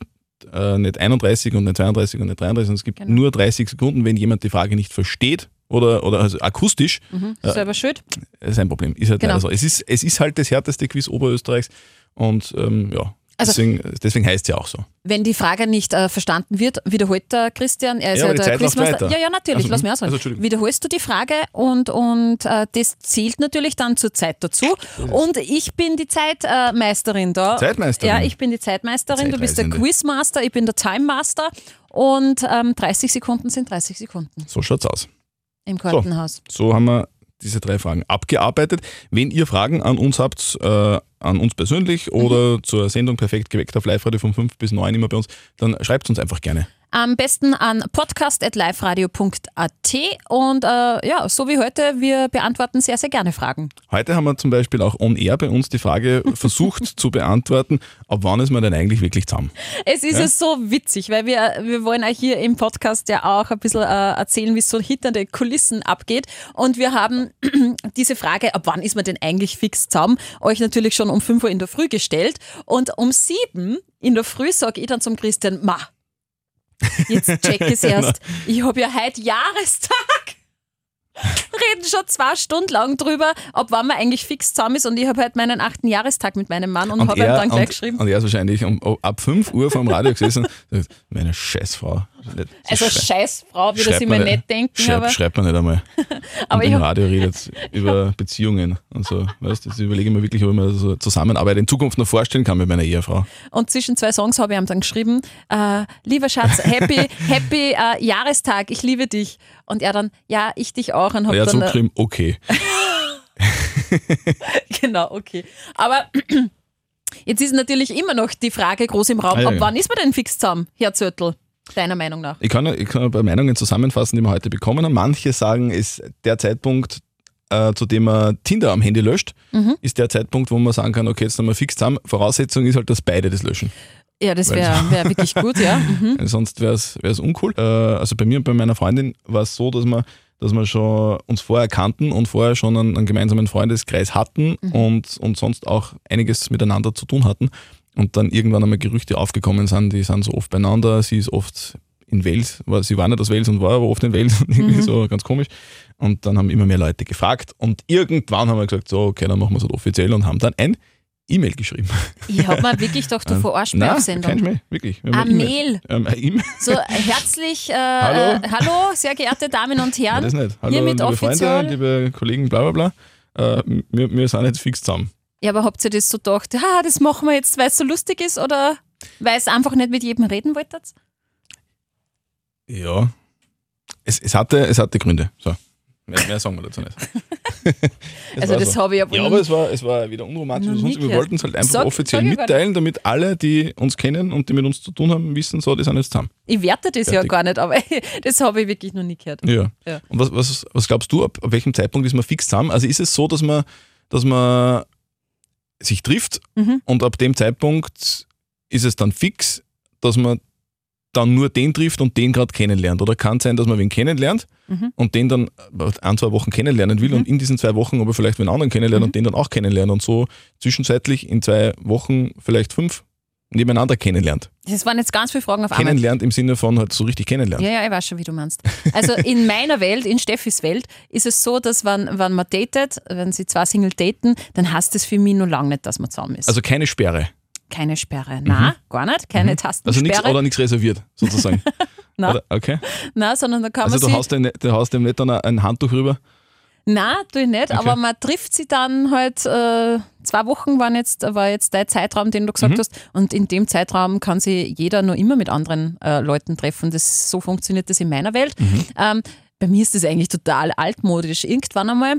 äh, 0.53 0.77
nicht 0.77 0.99
31 0.99 1.55
und 1.55 1.63
nicht 1.63 1.77
32 1.77 2.19
und 2.19 2.27
nicht 2.27 2.39
33, 2.41 2.67
sondern 2.67 2.75
es 2.75 2.83
gibt 2.83 2.99
Genau. 2.99 3.11
nur 3.11 3.31
30 3.31 3.69
Sekunden, 3.69 4.05
wenn 4.05 4.17
jemand 4.17 4.43
die 4.43 4.49
Frage 4.49 4.75
nicht 4.75 4.93
versteht 4.93 5.49
oder, 5.69 6.03
oder 6.03 6.19
also 6.21 6.39
akustisch, 6.39 6.99
mhm, 7.11 7.35
selber 7.43 7.73
schuld. 7.73 8.03
äh, 8.39 8.49
ist 8.49 8.59
ein 8.59 8.69
Problem. 8.69 8.93
Ist 8.95 9.09
halt 9.11 9.19
Genau. 9.21 9.33
leider 9.33 9.41
so. 9.41 9.49
Es 9.49 9.63
ist, 9.63 9.81
es 9.87 10.03
ist 10.03 10.19
halt 10.19 10.37
das 10.37 10.49
härteste 10.51 10.87
Quiz 10.87 11.07
Oberösterreichs 11.07 11.69
und 12.13 12.53
ähm, 12.57 12.91
ja, 12.93 13.13
Also- 13.37 13.51
deswegen, 13.51 13.81
deswegen 14.01 14.25
heißt 14.25 14.45
es 14.45 14.49
ja 14.49 14.57
auch 14.57 14.67
so. 14.67 14.79
Wenn 15.03 15.23
die 15.23 15.33
Frage 15.33 15.67
nicht 15.67 15.93
äh, 15.93 16.09
verstanden 16.09 16.57
wird, 16.59 16.79
wiederholt 16.85 17.31
der 17.31 17.51
Christian, 17.51 17.99
er 18.01 18.13
ist 18.15 18.19
Ja, 18.21 18.27
ja, 18.27 18.33
der 18.33 18.43
Zeit 18.45 18.59
Quizmaster. 18.59 19.09
Ja, 19.09 19.17
ja, 19.19 19.29
natürlich, 19.29 19.57
Also, 19.57 19.69
lass 19.69 19.83
mich 19.83 19.91
ausreden. 19.91 20.13
Also. 20.13 20.41
Wiederholst 20.41 20.83
du 20.83 20.87
die 20.89 20.99
Frage 20.99 21.33
und, 21.51 21.89
und 21.89 22.45
äh, 22.45 22.65
das 22.71 22.97
zählt 22.99 23.39
natürlich 23.39 23.75
dann 23.75 23.95
zur 23.95 24.13
Zeit 24.13 24.37
dazu. 24.41 24.65
Und 25.11 25.37
ich 25.37 25.73
bin 25.75 25.95
die 25.97 26.07
Zeitmeisterin 26.07 27.33
da. 27.33 27.57
Zeitmeisterin? 27.57 28.15
Ja, 28.15 28.21
ich 28.23 28.37
bin 28.37 28.51
die 28.51 28.59
Zeitmeisterin, 28.59 29.31
du 29.31 29.37
bist 29.39 29.57
der. 29.57 29.69
Quizmaster, 29.69 30.41
ich 30.43 30.51
bin 30.51 30.65
der 30.65 30.75
Time 30.75 31.05
Master 31.05 31.49
und 31.89 32.41
ähm, 32.49 32.73
30 32.75 33.11
Sekunden 33.11 33.49
sind 33.49 33.69
30 33.69 33.97
Sekunden 33.97 34.45
So 34.47 34.61
schaut's 34.61 34.85
aus. 34.85 35.07
Im 35.67 35.77
Kartenhaus. 35.77 36.41
So 36.49 36.73
haben 36.73 36.85
wir 36.85 37.07
diese 37.43 37.59
drei 37.59 37.77
Fragen 37.77 38.03
abgearbeitet. 38.07 38.81
Wenn 39.11 39.29
ihr 39.29 39.45
Fragen 39.45 39.83
an 39.83 39.97
uns 39.99 40.17
habt, 40.17 40.57
äh, 40.61 40.99
an 41.19 41.39
uns 41.39 41.53
persönlich 41.53 42.07
Mhm. 42.07 42.19
oder 42.19 42.63
zur 42.63 42.89
Sendung 42.89 43.15
Perfekt 43.17 43.49
geweckt 43.51 43.77
auf 43.77 43.85
Live-Radio 43.85 44.19
von 44.19 44.33
5 44.33 44.57
bis 44.57 44.71
9 44.71 44.95
immer 44.95 45.07
bei 45.07 45.17
uns, 45.17 45.27
dann 45.57 45.75
schreibt 45.81 46.09
uns 46.09 46.17
einfach 46.19 46.41
gerne. 46.41 46.67
Am 46.91 47.17
besten 47.17 47.53
an 47.53 47.83
podcast.liveradio.at 47.91 49.71
und 50.29 50.63
äh, 50.63 51.07
ja, 51.07 51.27
so 51.27 51.47
wie 51.47 51.57
heute, 51.57 51.95
wir 51.99 52.29
beantworten 52.29 52.79
sehr, 52.81 52.97
sehr 52.97 53.09
gerne 53.09 53.33
Fragen. 53.33 53.69
Heute 53.91 54.15
haben 54.15 54.23
wir 54.23 54.37
zum 54.37 54.49
Beispiel 54.51 54.81
auch 54.81 54.97
on 54.99 55.15
air 55.17 55.37
bei 55.37 55.49
uns 55.49 55.67
die 55.69 55.79
Frage 55.79 56.23
versucht 56.33 56.85
zu 56.85 57.11
beantworten, 57.11 57.79
ab 58.07 58.19
wann 58.21 58.39
ist 58.39 58.51
man 58.51 58.63
denn 58.63 58.73
eigentlich 58.73 59.01
wirklich 59.01 59.27
zusammen? 59.27 59.51
Es 59.85 60.03
ist 60.03 60.17
Ja? 60.17 60.25
es 60.25 60.39
so 60.39 60.57
witzig, 60.61 61.09
weil 61.09 61.25
wir, 61.25 61.57
wir 61.61 61.83
wollen 61.83 62.03
euch 62.05 62.17
hier 62.17 62.37
im 62.37 62.55
Podcast 62.55 63.09
ja 63.09 63.25
auch 63.25 63.51
ein 63.51 63.59
bisschen 63.59 63.81
äh, 63.81 64.11
erzählen, 64.13 64.55
wie 64.55 64.59
es 64.59 64.69
so 64.69 64.79
hinter 64.79 65.11
den 65.11 65.29
Kulissen 65.29 65.83
abgeht. 65.83 66.27
Und 66.53 66.77
wir 66.77 66.93
haben 66.93 67.31
diese 67.97 68.15
Frage, 68.15 68.55
ab 68.55 68.61
wann 68.65 68.81
ist 68.81 68.95
man 68.95 69.03
denn 69.03 69.17
eigentlich 69.21 69.57
fix 69.57 69.89
zusammen, 69.89 70.17
euch 70.39 70.59
natürlich 70.61 70.95
schon 70.95 71.09
um 71.09 71.19
5 71.21 71.43
Uhr 71.43 71.49
in 71.49 71.59
der 71.59 71.67
Früh 71.67 71.89
gestellt. 71.89 72.37
Und 72.65 72.97
um 72.97 73.11
7 73.11 73.77
in 73.99 74.15
der 74.15 74.23
Früh 74.23 74.51
sage 74.51 74.79
ich 74.79 74.87
dann 74.87 75.01
zum 75.01 75.15
Christian, 75.15 75.59
ma, 75.63 75.77
jetzt 77.07 77.27
check 77.41 77.61
es 77.61 77.83
erst. 77.83 78.19
Ich 78.45 78.63
habe 78.63 78.79
ja 78.79 78.93
heute 78.93 79.21
Jahrestag. 79.21 79.97
Reden 81.17 81.83
schon 81.83 82.05
zwei 82.05 82.35
Stunden 82.35 82.71
lang 82.71 82.95
drüber, 82.97 83.33
ob 83.53 83.71
wann 83.71 83.87
man 83.87 83.97
eigentlich 83.97 84.25
fix 84.25 84.53
zusammen 84.53 84.75
ist. 84.75 84.85
Und 84.85 84.97
ich 84.97 85.07
habe 85.07 85.23
heute 85.23 85.35
meinen 85.35 85.61
achten 85.61 85.87
Jahrestag 85.87 86.35
mit 86.35 86.49
meinem 86.49 86.69
Mann 86.69 86.91
und, 86.91 87.01
habe 87.07 87.19
ihm 87.19 87.25
dann 87.25 87.49
gleich 87.49 87.61
und, 87.61 87.69
geschrieben. 87.69 87.97
und 87.97 88.07
er 88.07 88.17
ist 88.19 88.23
wahrscheinlich 88.23 88.63
um, 88.63 88.79
ab 89.01 89.19
5 89.19 89.53
Uhr 89.53 89.71
vom 89.71 89.87
Radio 89.87 90.11
gesessen. 90.11 90.47
sagt, 90.69 90.87
Meine 91.09 91.33
Scheißfrau. 91.33 92.03
Nicht- 92.35 92.49
Also 92.67 92.85
Schrei- 92.89 92.99
scheiß 93.21 93.45
Frau, 93.51 93.75
wie 93.75 93.83
das 93.83 94.01
immer 94.01 94.19
nicht 94.19 94.49
denken, 94.49 94.75
Schreibt, 94.75 94.97
aber 94.97 95.09
schreibt 95.09 95.37
man 95.37 95.45
nicht 95.45 95.55
einmal. 95.55 95.81
Aber 96.49 96.63
und 96.63 96.71
im 96.71 96.81
Radio 96.81 97.05
redet 97.05 97.51
über 97.71 98.13
Beziehungen 98.17 98.77
und 98.93 99.05
so. 99.05 99.25
Weißt, 99.39 99.65
überlege 99.79 100.09
ich 100.09 100.15
mir 100.15 100.21
wirklich, 100.21 100.43
ob 100.43 100.49
ich 100.51 100.55
mir 100.55 100.71
so 100.71 100.95
Zusammenarbeit 100.95 101.57
in 101.57 101.67
Zukunft 101.67 101.97
noch 101.97 102.07
vorstellen 102.07 102.43
kann 102.43 102.57
mit 102.57 102.67
meiner 102.67 102.83
Ehefrau. 102.83 103.25
und 103.51 103.69
zwischen 103.69 103.95
zwei 103.97 104.11
Songs 104.11 104.39
habe 104.39 104.53
ich 104.53 104.59
ihm 104.59 104.65
dann 104.65 104.79
geschrieben, 104.81 105.21
äh, 105.49 105.83
lieber 106.03 106.29
Schatz, 106.29 106.57
happy, 106.63 106.95
happy 107.27 107.71
äh, 107.73 108.03
Jahrestag, 108.03 108.71
ich 108.71 108.83
liebe 108.83 109.07
dich. 109.07 109.37
Und 109.65 109.81
er 109.81 109.91
dann, 109.93 110.11
ja, 110.27 110.51
ich 110.55 110.73
dich 110.73 110.93
auch. 110.93 111.13
Und 111.13 111.27
hab 111.27 111.33
Er 111.33 111.41
hat 111.41 111.49
dann, 111.49 111.61
äh, 111.61 111.65
zurückgeschrieben, 111.71 111.91
okay. 111.95 112.37
genau, 114.81 115.11
okay. 115.11 115.43
Aber 115.75 116.05
jetzt 117.25 117.41
ist 117.41 117.53
natürlich 117.53 117.95
immer 117.97 118.13
noch 118.13 118.29
die 118.31 118.51
Frage 118.51 118.87
groß 118.87 119.09
im 119.09 119.19
Raum, 119.19 119.37
Ah, 119.37 119.41
ja, 119.41 119.47
ab 119.49 119.53
ja. 119.55 119.59
wann 119.61 119.75
ist 119.75 119.89
man 119.89 119.97
denn 120.03 120.13
fix 120.13 120.37
zusammen, 120.37 120.67
Herr 120.75 120.93
Zürtel, 120.93 121.35
deiner 121.73 121.95
Meinung 121.95 122.21
nach? 122.21 122.37
Ich 122.39 122.49
kann, 122.49 122.65
ich 122.67 122.87
kann 122.87 123.03
ein 123.03 123.11
paar 123.11 123.23
Meinungen 123.23 123.55
zusammenfassen, 123.55 124.15
die 124.17 124.21
wir 124.21 124.29
heute 124.29 124.49
bekommen 124.49 124.83
haben. 124.85 124.93
Manche 124.93 125.33
sagen, 125.33 125.69
ist 125.71 126.01
der 126.23 126.37
Zeitpunkt, 126.37 126.99
äh, 127.49 127.73
zu 127.73 127.85
dem 127.85 128.03
man 128.03 128.37
Tinder 128.43 128.71
am 128.71 128.81
Handy 128.81 128.99
löscht, 129.01 129.33
Mhm. 129.51 129.75
ist 129.81 129.97
der 129.97 130.09
Zeitpunkt, 130.09 130.51
wo 130.51 130.59
man 130.59 130.73
sagen 130.73 130.91
kann, 130.93 131.07
okay, 131.07 131.25
jetzt 131.25 131.37
sind 131.37 131.45
wir 131.45 131.55
fix 131.55 131.75
zusammen. 131.75 131.97
Voraussetzung 132.05 132.65
ist 132.65 132.75
halt, 132.75 132.89
dass 132.89 133.01
beide 133.01 133.29
das 133.29 133.43
löschen. 133.43 133.71
Ja, 134.21 134.33
das 134.35 134.49
wäre 134.49 134.73
wär 134.91 135.05
wirklich 135.05 135.33
gut, 135.35 135.57
ja. 135.59 135.77
Mhm. 135.77 136.17
Sonst 136.27 136.59
wäre 136.59 136.73
es 136.73 137.19
uncool. 137.19 137.53
Äh, 137.57 137.61
also 137.61 138.15
bei 138.15 138.25
mir 138.25 138.37
und 138.39 138.43
bei 138.43 138.53
meiner 138.53 138.75
Freundin 138.75 139.13
war 139.25 139.43
es 139.43 139.55
so, 139.55 139.69
dass 139.71 139.85
wir, 139.85 140.03
dass 140.39 140.53
wir 140.53 140.65
schon 140.65 141.19
uns 141.27 141.39
vorher 141.41 141.67
kannten 141.67 142.11
und 142.11 142.27
vorher 142.27 142.55
schon 142.55 142.75
einen, 142.75 142.97
einen 142.97 143.05
gemeinsamen 143.05 143.47
Freundeskreis 143.47 144.13
hatten 144.15 144.57
Mhm. 144.61 144.71
und, 144.71 145.17
und 145.19 145.37
sonst 145.37 145.67
auch 145.67 145.93
einiges 146.09 146.49
miteinander 146.49 146.93
zu 146.95 147.05
tun 147.05 147.23
hatten. 147.25 147.49
Und 147.97 148.15
dann 148.15 148.29
irgendwann 148.29 148.63
einmal 148.63 148.77
Gerüchte 148.77 149.17
aufgekommen 149.17 149.65
sind, 149.67 149.91
die 149.91 150.03
sind 150.03 150.23
so 150.23 150.31
oft 150.33 150.49
beieinander. 150.51 151.01
Sie 151.03 151.17
ist 151.17 151.33
oft 151.33 151.77
in 152.05 152.23
Wales, 152.23 152.61
war, 152.65 152.83
sie 152.83 152.95
war 152.95 153.07
nicht 153.07 153.19
aus 153.19 153.29
Wales 153.29 153.49
und 153.49 153.59
war 153.59 153.71
aber 153.73 153.85
oft 153.87 154.03
in 154.03 154.13
Wales, 154.13 154.39
irgendwie 154.47 154.77
Mhm. 154.77 154.81
so 154.83 155.07
ganz 155.09 155.23
komisch. 155.23 155.47
Und 155.97 156.25
dann 156.25 156.37
haben 156.37 156.49
immer 156.49 156.65
mehr 156.65 156.77
Leute 156.77 157.03
gefragt 157.05 157.51
und 157.57 157.81
irgendwann 157.87 158.47
haben 158.49 158.59
wir 158.59 158.67
gesagt, 158.67 158.87
so, 158.87 158.99
okay, 159.07 159.27
dann 159.27 159.39
machen 159.39 159.51
wir 159.53 159.57
es 159.57 159.63
halt 159.63 159.73
offiziell 159.73 160.13
und 160.13 160.25
haben 160.25 160.37
dann 160.39 160.53
ein 160.57 160.77
E-Mail 161.29 161.51
geschrieben. 161.53 161.89
Ich 162.29 162.47
habe 162.47 162.61
mir 162.61 162.79
wirklich 162.79 163.05
gedacht, 163.09 163.29
du 163.29 163.35
verarschst 163.41 163.73
mich 163.75 163.89
auf 163.89 163.99
Sendung. 163.99 164.29
kein 164.31 164.39
Schmäh, 164.39 164.55
wirklich. 164.69 165.03
Wir 165.03 165.11
haben 165.13 165.29
Eine. 165.31 165.43
Mail. 165.43 165.81
Ähm, 165.89 166.07
E-Mail. 166.15 166.43
So 166.61 166.73
herzlich, 166.87 167.69
äh, 167.69 167.73
Hallo. 167.73 168.39
Äh, 168.41 168.47
hallo, 168.49 168.71
sehr 168.93 169.13
geehrte 169.15 169.49
Damen 169.49 169.77
und 169.81 169.97
Herren. 169.97 170.23
das 170.23 170.31
nicht. 170.33 170.57
Hallo, 170.61 170.71
Hiermit 170.71 170.93
liebe 170.99 171.03
offiziell- 171.07 171.35
Freunde, 171.65 171.71
liebe 171.71 172.11
Kollegen, 172.17 172.47
bla 172.47 172.69
bla 172.69 172.91
bla. 173.35 173.57
Äh, 173.57 173.63
wir, 173.91 174.09
wir 174.15 174.27
sind 174.29 174.45
jetzt 174.45 174.61
fix 174.61 174.79
zusammen. 174.81 175.09
Ja, 175.43 175.51
aber 175.51 175.63
habt 175.63 175.83
ihr 175.83 175.89
das 175.91 176.09
so 176.09 176.17
gedacht, 176.17 176.53
ha, 176.55 176.81
das 176.83 176.99
machen 176.99 177.27
wir 177.27 177.35
jetzt, 177.35 177.57
weil 177.57 177.67
es 177.67 177.77
so 177.77 177.83
lustig 177.83 178.21
ist 178.21 178.37
oder 178.37 178.77
weil 179.19 179.37
es 179.37 179.47
einfach 179.47 179.75
nicht 179.75 179.89
mit 179.91 180.03
jedem 180.03 180.25
reden 180.25 180.55
wolltet? 180.55 180.93
Ja. 182.67 183.09
Es, 184.03 184.19
es, 184.19 184.35
hatte, 184.35 184.65
es 184.65 184.79
hatte 184.79 184.99
Gründe. 184.99 185.31
So. 185.37 185.55
Mehr, 186.05 186.25
mehr 186.25 186.39
sagen 186.39 186.55
wir 186.57 186.63
dazu 186.63 186.81
nicht. 186.81 186.95
Also 188.39 188.55
das 188.57 188.71
so. 188.73 188.81
habe 188.81 188.95
ich 188.95 188.99
Ja, 189.01 189.05
noch 189.05 189.25
aber 189.25 189.41
es 189.41 189.49
war, 189.49 189.69
es 189.69 189.83
war 189.83 190.09
wieder 190.09 190.23
unromantisch. 190.25 190.79
Sonst, 190.79 191.01
wir 191.01 191.09
wollten 191.13 191.35
es 191.35 191.43
halt 191.43 191.53
einfach 191.55 191.69
Sag- 191.69 191.85
offiziell 191.85 192.21
sag 192.21 192.29
mitteilen, 192.39 192.73
damit 192.73 193.05
alle, 193.05 193.35
die 193.35 193.73
uns 193.75 193.97
kennen 193.97 194.31
und 194.31 194.47
die 194.47 194.53
mit 194.53 194.63
uns 194.63 194.81
zu 194.81 194.91
tun 194.91 195.11
haben, 195.11 195.35
wissen, 195.35 195.59
so, 195.59 195.75
die 195.75 195.83
sind 195.83 195.97
jetzt 195.97 196.11
zusammen. 196.13 196.29
Ich 196.45 196.61
werte 196.61 196.91
das 196.91 197.07
ja 197.07 197.13
Fertig. 197.13 197.29
gar 197.31 197.43
nicht, 197.43 197.59
aber 197.59 197.75
das 198.23 198.39
habe 198.39 198.61
ich 198.61 198.67
wirklich 198.69 198.93
noch 198.93 199.03
nie 199.03 199.17
gehört. 199.17 199.45
Ja. 199.45 199.69
Ja. 199.85 199.99
Und 200.07 200.17
was, 200.19 200.31
was, 200.31 200.65
was 200.71 200.87
glaubst 200.87 201.11
du, 201.11 201.25
ab, 201.25 201.37
ab 201.41 201.51
welchem 201.51 201.73
Zeitpunkt 201.73 202.05
ist 202.05 202.13
man 202.13 202.23
fix 202.23 202.45
zusammen? 202.45 202.71
Also 202.71 202.87
ist 202.87 203.01
es 203.01 203.13
so, 203.13 203.27
dass 203.27 203.41
man, 203.41 203.65
dass 204.07 204.23
man 204.23 204.83
sich 205.81 206.01
trifft 206.03 206.39
Mhm. 206.55 206.81
und 206.85 207.03
ab 207.03 207.17
dem 207.17 207.35
Zeitpunkt 207.35 208.27
ist 208.69 208.83
es 208.85 208.95
dann 208.95 209.11
fix, 209.11 209.63
dass 210.01 210.17
man 210.17 210.39
dann 211.13 211.33
nur 211.33 211.49
den 211.49 211.73
trifft 211.73 212.01
und 212.01 212.15
den 212.17 212.31
gerade 212.33 212.51
kennenlernt? 212.51 213.01
Oder 213.01 213.15
kann 213.15 213.37
es 213.37 213.43
sein, 213.43 213.55
dass 213.57 213.65
man 213.65 213.79
wen 213.79 213.89
kennenlernt 213.89 214.45
Mhm. 214.67 214.91
und 214.95 215.15
den 215.15 215.29
dann 215.29 215.49
ein, 216.01 216.17
zwei 216.17 216.31
Wochen 216.31 216.51
kennenlernen 216.51 216.99
will 217.01 217.09
Mhm. 217.09 217.15
und 217.15 217.27
in 217.27 217.39
diesen 217.39 217.57
zwei 217.57 217.73
Wochen 217.75 218.01
aber 218.01 218.13
vielleicht 218.13 218.37
wen 218.39 218.49
anderen 218.49 218.69
kennenlernt 218.69 219.03
und 219.05 219.15
den 219.15 219.23
dann 219.23 219.33
auch 219.33 219.49
kennenlernt 219.49 219.91
und 219.91 220.01
so 220.01 220.27
zwischenzeitlich 220.59 221.29
in 221.29 221.41
zwei 221.41 221.73
Wochen 221.81 222.31
vielleicht 222.39 222.73
fünf 222.73 223.03
nebeneinander 223.49 223.95
kennenlernt. 223.95 224.49
Das 224.65 224.85
waren 224.85 224.97
jetzt 224.97 225.13
ganz 225.13 225.31
viele 225.31 225.41
Fragen 225.41 225.63
auf 225.63 225.71
einmal. 225.71 225.85
Kennenlernt 225.87 226.21
im 226.21 226.31
Sinne 226.31 226.55
von 226.55 226.77
halt 226.77 226.91
so 226.93 227.05
richtig 227.05 227.27
kennenlernen. 227.27 227.65
Ja, 227.65 227.71
ja, 227.73 227.85
ich 227.85 227.91
weiß 227.91 228.05
schon, 228.07 228.17
wie 228.17 228.23
du 228.23 228.33
meinst. 228.33 228.61
Also 228.93 229.13
in 229.13 229.47
meiner 229.47 229.79
Welt, 229.79 230.05
in 230.05 230.19
Steffis 230.19 230.63
Welt, 230.63 230.85
ist 231.09 231.25
es 231.25 231.43
so, 231.43 231.59
dass 231.59 231.85
wenn, 231.85 232.19
wenn 232.19 232.33
man 232.33 232.45
datet, 232.49 232.97
wenn 233.09 233.31
sie 233.31 233.45
zwei 233.45 233.65
Single 233.65 233.91
daten, 233.91 234.35
dann 234.55 234.71
heißt 234.71 234.95
es 234.95 235.05
für 235.05 235.17
mich 235.19 235.35
noch 235.35 235.47
lange 235.47 235.69
nicht, 235.69 235.85
dass 235.85 235.99
man 235.99 236.09
zusammen 236.09 236.35
ist. 236.35 236.47
Also 236.49 236.61
keine 236.61 236.87
Sperre. 236.87 237.29
keine 237.69 237.95
Sperre. 237.95 238.41
Na, 238.43 238.75
gar 238.89 239.05
nicht. 239.05 239.29
Keine 239.29 239.51
Also 239.51 239.63
Tastensperre. 239.63 240.03
nichts 240.07 240.25
oder 240.25 240.41
nichts 240.41 240.59
reserviert, 240.59 241.01
sozusagen. 241.15 241.61
Nein. 242.17 242.31
Oder, 242.31 242.43
okay. 242.49 242.79
Nein, 243.13 243.35
sondern 243.35 243.61
da 243.63 243.69
kann 243.69 243.85
Also 243.85 243.99
man 244.07 244.11
du 244.11 244.17
haust, 244.17 244.31
dem, 244.31 244.41
nicht- 244.41 244.63
du 244.63 244.71
haust 244.71 244.91
dem 244.93 245.03
nicht 245.03 245.19
dann 245.19 245.29
ein 245.29 245.61
Handtuch 245.63 245.91
rüber. 245.91 246.17
Nein, 246.89 247.17
tue 247.33 247.41
ich 247.43 247.47
nicht, 247.49 247.71
aber 247.71 247.95
man 247.97 248.15
trifft 248.19 248.53
sie 248.53 248.65
dann 248.67 249.11
halt, 249.11 249.45
äh, 249.45 249.99
zwei 250.27 250.45
Wochen 250.45 250.79
waren 250.79 250.95
jetzt, 250.95 251.23
war 251.23 251.49
jetzt 251.49 251.73
der 251.73 251.87
Zeitraum, 251.87 252.31
den 252.31 252.45
du 252.47 252.53
gesagt 252.53 252.73
Mhm. 252.75 252.79
hast. 252.79 252.91
Und 253.13 253.33
in 253.33 253.47
dem 253.47 253.67
Zeitraum 253.67 254.19
kann 254.19 254.39
sich 254.39 254.77
jeder 254.77 255.01
nur 255.01 255.15
immer 255.15 255.35
mit 255.35 255.49
anderen 255.49 255.97
äh, 256.01 256.19
Leuten 256.19 256.57
treffen. 256.57 256.91
Das, 256.91 257.29
so 257.31 257.41
funktioniert 257.41 257.89
das 257.89 257.99
in 257.99 258.09
meiner 258.09 258.33
Welt. 258.33 258.53
Mhm. 258.59 258.85
Ähm, 258.97 259.21
bei 259.59 259.67
mir 259.67 259.81
ist 259.81 259.95
das 259.95 260.05
eigentlich 260.05 260.29
total 260.29 260.71
altmodisch. 260.71 261.43
Irgendwann 261.43 261.89
einmal 261.89 262.15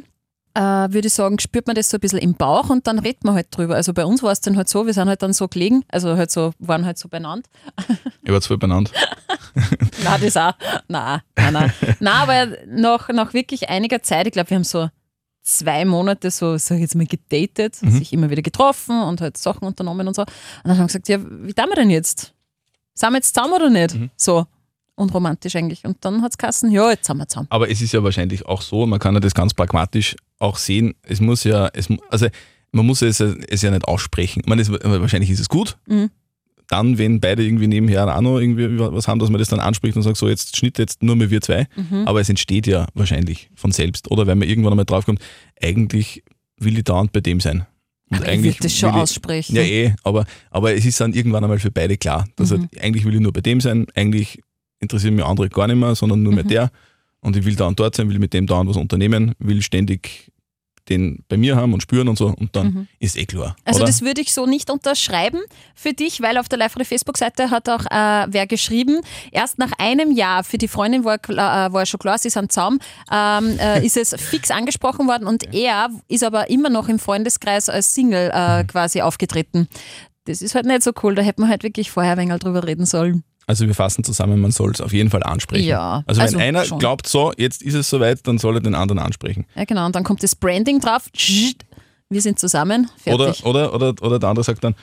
äh, 0.54 0.60
würde 0.92 1.06
ich 1.06 1.12
sagen, 1.14 1.38
spürt 1.38 1.66
man 1.68 1.76
das 1.76 1.88
so 1.88 1.98
ein 1.98 2.00
bisschen 2.00 2.18
im 2.18 2.34
Bauch 2.34 2.68
und 2.68 2.86
dann 2.88 2.98
redet 2.98 3.22
man 3.22 3.34
halt 3.34 3.46
drüber. 3.50 3.76
Also 3.76 3.92
bei 3.92 4.04
uns 4.04 4.22
war 4.24 4.32
es 4.32 4.40
dann 4.40 4.56
halt 4.56 4.68
so, 4.68 4.86
wir 4.86 4.92
sind 4.94 5.08
halt 5.08 5.22
dann 5.22 5.32
so 5.32 5.46
gelegen, 5.46 5.84
also 5.88 6.16
halt 6.16 6.32
so, 6.32 6.52
waren 6.58 6.84
halt 6.84 6.98
so 6.98 7.08
beieinander. 7.08 7.48
Ich 8.24 8.32
war 8.32 8.40
zwölf 8.42 8.58
beieinander. 8.60 8.90
Nein, 10.04 10.20
das 10.20 10.36
auch. 10.36 10.52
Nein, 10.88 11.20
nein, 11.36 11.52
nein. 11.52 11.72
nein 12.00 12.14
aber 12.14 12.46
nach, 12.66 13.08
nach 13.08 13.32
wirklich 13.32 13.68
einiger 13.70 14.02
Zeit, 14.02 14.26
ich 14.26 14.32
glaube, 14.34 14.50
wir 14.50 14.56
haben 14.56 14.64
so 14.64 14.88
zwei 15.57 15.85
Monate 15.85 16.31
so, 16.31 16.57
sag 16.59 16.76
ich 16.76 16.83
jetzt 16.83 16.95
mal, 16.95 17.07
gedatet, 17.07 17.76
sich 17.76 18.12
immer 18.12 18.31
wieder 18.31 18.43
getroffen 18.43 19.02
und 19.02 19.21
halt 19.21 19.37
Sachen 19.37 19.67
unternommen 19.67 20.07
und 20.09 20.14
so. 20.14 20.23
Und 20.23 20.28
dann 20.64 20.73
haben 20.73 20.81
wir 20.81 20.87
gesagt, 20.87 21.09
ja, 21.09 21.19
wie 21.21 21.52
tun 21.55 21.67
wir 21.69 21.76
denn 21.76 21.90
jetzt? 21.90 22.33
Sind 22.95 23.11
wir 23.11 23.17
jetzt 23.17 23.35
zusammen 23.35 23.55
oder 23.55 23.71
nicht? 23.71 23.97
So. 24.17 24.47
Unromantisch 24.97 25.55
eigentlich. 25.55 25.85
Und 25.85 26.05
dann 26.05 26.23
hat 26.23 26.33
es 26.33 26.38
geheißen, 26.38 26.73
ja, 26.73 26.90
jetzt 26.90 27.07
sind 27.07 27.19
wir 27.19 27.28
zusammen. 27.28 27.47
Aber 27.50 27.71
es 27.71 27.81
ist 27.81 27.93
ja 27.93 28.02
wahrscheinlich 28.02 28.47
auch 28.47 28.62
so, 28.62 28.85
man 28.85 28.99
kann 28.99 29.14
ja 29.14 29.21
das 29.21 29.33
ganz 29.33 29.55
pragmatisch 29.55 30.17
auch 30.40 30.57
sehen. 30.57 30.95
Es 31.02 31.21
muss 31.21 31.45
ja, 31.45 31.69
es, 31.73 31.87
also 32.11 32.26
man 32.73 32.85
muss 32.85 33.02
es, 33.02 33.19
ja- 33.19 33.33
es 33.49 33.62
ja 33.62 33.71
nicht 33.71 33.85
aussprechen. 33.85 34.40
Ich 34.40 34.47
meine, 34.49 34.61
es, 34.62 34.71
wahrscheinlich 34.71 35.31
ist 35.31 35.38
es 35.38 35.49
gut. 35.49 35.78
Mhm. 35.87 36.11
Dann, 36.68 36.98
wenn 36.98 37.18
beide 37.20 37.42
irgendwie 37.44 37.66
nebenher 37.66 38.14
auch 38.14 38.20
noch 38.20 38.38
irgendwie 38.38 38.78
was 38.78 39.08
haben, 39.08 39.18
dass 39.18 39.30
man 39.30 39.38
das 39.38 39.48
dann 39.48 39.58
anspricht 39.60 39.96
und 39.96 40.02
sagt, 40.02 40.16
so 40.18 40.28
jetzt 40.28 40.56
Schnitt 40.56 40.78
jetzt 40.78 41.02
nur 41.02 41.16
mehr 41.16 41.30
wir 41.30 41.40
zwei. 41.40 41.66
Mhm. 41.76 42.06
Aber 42.06 42.20
es 42.20 42.28
entsteht 42.28 42.66
ja 42.66 42.87
wahrscheinlich 42.94 43.48
von 43.54 43.72
selbst. 43.72 44.10
Oder 44.10 44.26
wenn 44.26 44.38
man 44.38 44.48
irgendwann 44.48 44.72
einmal 44.75 44.84
draufkommt, 44.84 45.20
eigentlich 45.62 46.22
will 46.58 46.76
ich 46.76 46.84
dauernd 46.84 47.12
bei 47.12 47.20
dem 47.20 47.40
sein. 47.40 47.66
Und 48.10 48.18
Aber 48.22 48.32
ich 48.32 48.42
würde 48.42 48.56
das 48.62 48.75
schon 48.76 48.90
ich- 48.90 48.96
aussprechen. 48.96 49.56
Ja, 49.56 49.62
eh, 49.62 49.92
aber, 50.02 50.26
aber 50.50 50.75
es 50.75 50.84
ist 50.84 51.00
dann 51.00 51.12
irgendwann 51.14 51.44
einmal 51.44 51.58
für 51.58 51.70
beide 51.70 51.96
klar. 51.96 52.26
Dass 52.37 52.50
Mhm. 52.50 52.60
halt, 52.60 52.82
eigentlich 52.82 53.04
will 53.04 53.14
ich 53.14 53.20
nur 53.20 53.32
bei 53.32 53.40
dem 53.40 53.60
sein, 53.60 53.87
eigentlich 53.94 54.40
interessieren 54.80 55.14
mich 55.14 55.25
andere 55.25 55.48
gar 55.48 55.66
nicht 55.66 55.76
mehr, 55.76 55.94
sondern 55.94 56.22
nur 56.22 56.32
mehr 56.34 56.44
Mhm. 56.44 56.48
der. 56.48 56.70
Und 57.20 57.37
ich 57.37 57.44
will 57.44 57.56
da 57.56 57.66
und 57.66 57.80
dort 57.80 57.94
sein, 57.96 58.08
will 58.10 58.18
mit 58.18 58.32
dem 58.32 58.46
da 58.46 58.60
und 58.60 58.68
was 58.68 58.76
unternehmen, 58.76 59.32
will 59.38 59.60
ständig 59.62 60.30
den 60.88 61.25
bei 61.28 61.37
mir 61.37 61.57
haben 61.57 61.73
und 61.73 61.83
spüren 61.83 62.09
und 62.09 62.16
so. 62.18 62.26
Und 62.28 62.54
dann 62.57 62.66
Mhm. 62.68 62.88
ist 62.99 63.16
eh 63.16 63.26
klar. 63.26 63.57
Also 63.64 63.80
oder? 63.80 63.87
das 63.87 64.02
würde 64.02 64.21
ich 64.21 64.33
so 64.33 64.47
nicht 64.47 64.71
unterschreiben 64.71 65.40
für 65.75 65.92
dich, 65.92 66.21
weil 66.21 66.38
auf 66.38 66.49
der 66.49 66.59
live 66.59 66.73
Facebook-Seite 66.73 67.50
hat 67.50 67.68
auch 67.68 67.85
äh, 67.87 68.26
wer 68.28 68.47
geschrieben, 68.47 69.00
erst 69.33 69.59
nach 69.59 69.73
einem 69.78 70.12
Jahr, 70.12 70.45
für 70.45 70.59
die 70.59 70.68
Freundin 70.68 71.04
war, 71.04 71.16
äh, 71.28 71.73
war 71.73 71.87
schon 71.87 72.00
klar, 72.00 72.18
sie 72.18 72.30
sind 72.30 72.52
zusammen, 72.52 72.78
ähm, 73.12 73.59
äh, 73.59 73.85
ist 73.85 73.97
es 73.97 74.14
fix 74.18 74.50
angesprochen 74.50 75.07
worden 75.07 75.26
und 75.26 75.54
er 75.54 75.88
ist 76.09 76.25
aber 76.25 76.50
immer 76.50 76.71
noch 76.71 76.88
im 76.88 76.99
Freundeskreis 76.99 77.68
als 77.68 77.95
Single 77.95 78.30
äh, 78.33 78.64
quasi 78.64 79.02
aufgetreten. 79.02 79.68
Das 80.25 80.42
ist 80.42 80.54
halt 80.54 80.66
nicht 80.66 80.83
so 80.83 80.92
cool, 81.02 81.14
da 81.14 81.23
hätte 81.23 81.40
man 81.40 81.49
halt 81.50 81.62
wirklich 81.62 81.90
vorher 81.90 82.12
ein 82.12 82.18
wenig 82.18 82.38
drüber 82.40 82.66
reden 82.66 82.85
sollen. 82.87 83.25
Also 83.49 83.67
wir 83.67 83.75
fassen 83.75 84.05
zusammen, 84.05 84.40
man 84.40 84.50
soll 84.50 84.71
es 84.73 84.81
auf 84.81 84.93
jeden 84.93 85.09
Fall 85.11 85.23
ansprechen. 85.23 85.67
Ja, 85.67 86.02
Also 86.07 86.21
wenn 86.21 86.26
also 86.26 86.38
einer 86.38 86.64
schon. 86.67 86.78
glaubt, 86.78 87.09
so, 87.09 87.33
jetzt 87.37 87.62
ist 87.62 87.75
es 87.75 87.88
soweit, 87.88 88.26
dann 88.26 88.37
soll 88.38 88.57
er 88.57 88.61
den 88.61 88.75
anderen 88.75 88.99
ansprechen. 88.99 89.47
Ja 89.57 89.64
genau, 89.64 89.87
und 89.87 89.97
dann 89.97 90.05
kommt 90.05 90.23
das 90.23 90.37
Branding 90.37 90.81
drauf, 90.81 91.09
wir 92.11 92.21
sind 92.23 92.38
zusammen, 92.38 92.90
Oder, 93.07 93.26
fertig. 93.33 93.45
oder, 93.47 93.75
oder, 93.75 93.95
oder 94.02 94.19
der 94.19 94.28
andere 94.28 94.45
sagt 94.45 94.62
dann, 94.64 94.75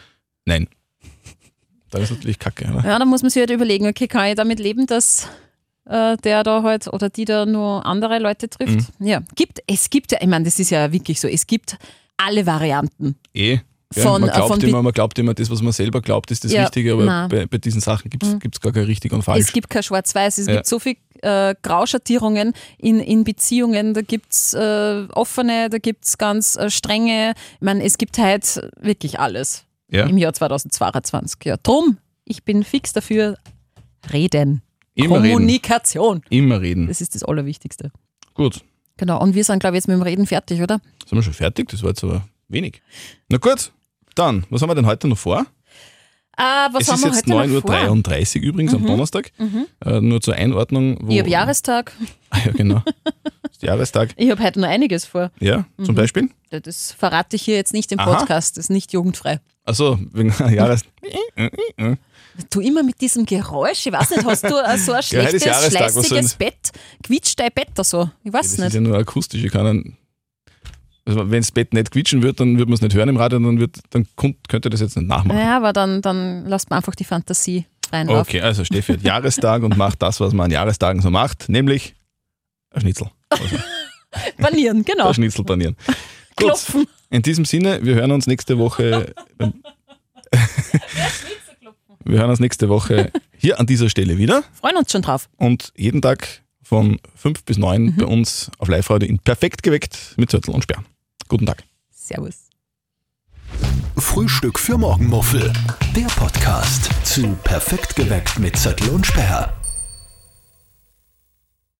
nein. 0.45 0.67
Dann 1.91 2.01
ist 2.01 2.11
natürlich 2.11 2.39
kacke, 2.39 2.65
oder? 2.65 2.83
Ja, 2.83 2.99
dann 2.99 3.07
muss 3.07 3.21
man 3.21 3.29
sich 3.29 3.39
halt 3.39 3.51
überlegen, 3.51 3.87
okay, 3.87 4.07
kann 4.07 4.25
ich 4.27 4.35
damit 4.35 4.59
leben, 4.59 4.85
dass 4.87 5.29
äh, 5.85 6.17
der 6.17 6.43
da 6.43 6.61
halt 6.63 6.87
oder 6.87 7.09
die 7.09 7.23
da 7.25 7.45
nur 7.45 7.85
andere 7.85 8.19
Leute 8.19 8.49
trifft? 8.49 8.99
Mhm. 8.99 9.07
Ja, 9.07 9.21
gibt, 9.35 9.61
es 9.67 9.89
gibt 9.89 10.11
ja, 10.11 10.17
ich 10.19 10.27
meine, 10.27 10.43
das 10.43 10.59
ist 10.59 10.71
ja 10.71 10.91
wirklich 10.91 11.21
so, 11.21 11.27
es 11.27 11.45
gibt 11.47 11.77
alle 12.17 12.45
Varianten. 12.45 13.15
Eh. 13.33 13.59
Ja, 13.95 14.03
Von- 14.03 14.21
man, 14.21 14.29
äh, 14.29 14.33
glaubt 14.33 14.47
von 14.51 14.61
immer, 14.61 14.81
man 14.83 14.93
glaubt 14.93 15.17
immer, 15.19 15.33
das, 15.33 15.49
was 15.49 15.61
man 15.61 15.71
selber 15.73 16.01
glaubt, 16.01 16.29
ist 16.31 16.43
das 16.43 16.51
Ja, 16.51 16.63
Wichtige, 16.63 16.93
aber 16.93 17.27
bei, 17.29 17.45
bei 17.45 17.57
diesen 17.57 17.81
Sachen 17.81 18.09
gibt 18.09 18.23
es 18.23 18.59
gar 18.61 18.71
kein 18.73 18.83
richtig 18.85 19.13
und 19.13 19.21
falsch. 19.23 19.39
Es 19.45 19.53
gibt 19.53 19.69
kein 19.69 19.83
Schwarz-Weiß, 19.83 20.37
es 20.37 20.47
Ja. 20.47 20.55
gibt 20.55 20.67
so 20.67 20.79
viel 20.79 20.95
äh, 21.21 21.55
Grauschattierungen 21.61 22.53
in, 22.77 22.99
in 22.99 23.23
Beziehungen, 23.23 23.93
da 23.93 24.01
gibt 24.01 24.33
es 24.33 24.53
äh, 24.53 25.05
offene, 25.13 25.69
da 25.69 25.77
gibt 25.77 26.05
es 26.05 26.17
ganz 26.17 26.55
äh, 26.55 26.69
strenge. 26.69 27.33
Ich 27.55 27.61
meine, 27.61 27.83
es 27.83 27.97
gibt 27.97 28.17
halt 28.17 28.69
wirklich 28.79 29.19
alles 29.19 29.63
im 29.87 30.17
Jahr 30.17 30.33
2022. 30.33 31.37
Ja, 31.45 31.55
drum, 31.61 31.97
ich 32.25 32.43
bin 32.43 32.63
fix 32.65 32.91
dafür, 32.91 33.37
reden. 34.11 34.61
immer 34.95 35.21
reden. 35.21 35.33
Kommunikation. 35.33 36.21
Immer 36.29 36.59
reden. 36.61 36.87
Das 36.87 36.99
ist 37.01 37.15
das 37.15 37.23
Allerwichtigste. 37.23 37.91
Gut. 38.33 38.63
Genau, 38.97 39.21
und 39.21 39.35
wir 39.35 39.43
sind, 39.43 39.59
glaube 39.59 39.75
ich, 39.75 39.79
jetzt 39.81 39.87
mit 39.87 39.95
dem 39.97 40.01
Reden 40.01 40.25
fertig, 40.25 40.61
oder? 40.61 40.79
Sind 41.07 41.17
wir 41.17 41.23
schon 41.23 41.33
fertig? 41.33 41.69
Das 41.69 41.81
war 41.83 41.89
jetzt 41.89 42.03
aber 42.03 42.27
wenig. 42.47 42.81
Na 43.29 43.37
gut, 43.37 43.71
dann, 44.15 44.45
was 44.49 44.61
haben 44.61 44.69
wir 44.69 44.75
denn 44.75 44.85
heute 44.85 45.07
noch 45.07 45.17
vor? 45.17 45.45
Äh, 46.37 46.41
was 46.73 46.83
es 46.83 46.89
haben 46.89 46.95
ist 46.97 47.03
wir 47.03 47.11
jetzt 47.13 47.27
noch 47.27 47.61
vor? 47.61 47.71
9.33 47.79 48.37
Uhr 48.39 48.43
übrigens 48.43 48.73
am 48.73 48.85
Donnerstag. 48.85 49.31
Äh, 49.85 50.01
nur 50.01 50.19
zur 50.21 50.33
Einordnung. 50.35 50.97
Wo, 51.01 51.11
Ich 51.11 51.19
habe 51.19 51.29
Jahrestag. 51.29 51.93
Ah, 52.29 52.39
ja, 52.45 52.51
genau. 52.51 52.81
Das 53.05 53.13
ist 53.53 53.63
Jahrestag. 53.63 54.09
Ich 54.17 54.29
habe 54.29 54.43
heute 54.43 54.59
noch 54.59 54.67
einiges 54.67 55.05
vor. 55.05 55.31
Ja, 55.39 55.65
zum 55.81 55.95
Beispiel. 55.95 56.29
Das 56.49 56.91
verrate 56.91 57.37
ich 57.37 57.43
hier 57.43 57.55
jetzt 57.55 57.71
nicht 57.71 57.93
im 57.93 57.99
Aha. 57.99 58.13
Podcast, 58.17 58.57
das 58.57 58.65
ist 58.65 58.69
nicht 58.69 58.91
jugendfrei. 58.91 59.39
Achso, 59.63 59.97
wegen 60.11 60.33
Jahres. 60.53 60.81
Du 62.49 62.59
immer 62.59 62.83
mit 62.83 62.99
diesem 62.99 63.25
Geräusch, 63.25 63.85
ich 63.85 63.93
weiß 63.93 64.09
nicht, 64.09 64.25
hast 64.25 64.43
du 64.43 64.49
so 64.49 64.57
ein 64.57 64.65
Ja, 64.67 64.99
ist 64.99 65.07
schlechtes, 65.07 65.45
Jahrestag, 65.45 65.71
schleißiges 65.91 66.09
das? 66.09 66.35
Bett? 66.35 66.71
Quietscht 67.03 67.39
dein 67.39 67.49
Bett 67.55 67.69
da 67.75 67.83
so? 67.85 68.09
Ich 68.25 68.33
weiß 68.33 68.49
Das 68.49 68.57
nicht. 68.57 68.67
ist 68.67 68.73
ja 68.73 68.81
nur 68.81 68.97
akustisch. 68.97 69.41
Ich 69.43 69.51
kann 69.51 69.63
dann, 69.65 69.97
also 71.05 71.29
wenn 71.31 71.41
das 71.41 71.51
Bett 71.51 71.73
nicht 71.73 71.91
quietschen 71.91 72.21
wird, 72.23 72.39
dann 72.39 72.57
wird 72.57 72.67
man 72.67 72.73
es 72.75 72.81
nicht 72.81 72.95
hören 72.95 73.09
im 73.09 73.17
Radio, 73.17 73.39
dann, 73.39 73.59
wird, 73.59 73.77
dann 73.91 74.07
könnte 74.17 74.69
das 74.69 74.81
jetzt 74.81 74.97
nicht 74.97 75.07
nachmachen. 75.07 75.39
Ja, 75.39 75.57
aber 75.57 75.71
dann, 75.73 76.01
dann 76.01 76.45
lasst 76.45 76.69
man 76.69 76.77
einfach 76.77 76.95
die 76.95 77.03
Fantasie 77.03 77.65
reinlaufen. 77.91 78.21
Okay, 78.21 78.41
also 78.41 78.63
Steffi 78.65 78.93
hat 78.93 79.01
Jahrestag 79.03 79.61
und 79.63 79.77
macht 79.77 80.01
das, 80.01 80.19
was 80.19 80.33
man 80.33 80.45
an 80.45 80.51
Jahrestagen 80.51 81.01
so 81.01 81.09
macht, 81.11 81.47
nämlich 81.49 81.95
ein 82.71 82.81
Schnitzel. 82.81 83.09
Panieren, 84.37 84.83
genau. 84.83 85.09
Ein 85.09 85.13
Schnitzel 85.13 85.43
panieren. 85.45 85.75
Gut, 86.35 86.47
Klopfen. 86.47 86.85
in 87.09 87.21
diesem 87.21 87.45
Sinne, 87.45 87.79
wir 87.83 87.95
hören 87.95 88.11
uns 88.11 88.27
nächste 88.27 88.57
Woche. 88.57 89.13
wir 92.03 92.19
hören 92.19 92.29
uns 92.29 92.39
nächste 92.39 92.69
Woche 92.69 93.11
hier 93.37 93.59
an 93.59 93.65
dieser 93.65 93.89
Stelle 93.89 94.17
wieder 94.17 94.43
Freuen 94.53 94.77
uns 94.77 94.91
schon 94.91 95.01
drauf. 95.01 95.29
und 95.37 95.71
jeden 95.75 96.01
Tag 96.01 96.43
von 96.61 96.99
5 97.15 97.43
bis 97.45 97.57
9 97.57 97.81
Mhm. 97.83 97.95
bei 97.97 98.05
uns 98.05 98.49
auf 98.57 98.67
Live-Radio 98.69 99.07
in 99.07 99.19
Perfekt 99.19 99.61
geweckt 99.63 100.13
mit 100.17 100.31
Zürtel 100.31 100.53
und 100.53 100.63
Sperr. 100.63 100.83
Guten 101.35 101.47
Tag. 101.47 101.65
Servus. 101.91 102.47
Frühstück 103.97 104.57
für 104.57 104.77
Morgenmuffel. 104.77 105.51
Der 105.93 106.05
Podcast 106.05 106.89
zu 107.03 107.27
Perfekt 107.43 107.97
geweckt 107.97 108.39
mit 108.39 108.55
Zettel 108.55 108.87
und 108.91 109.05
Sperr. 109.05 109.53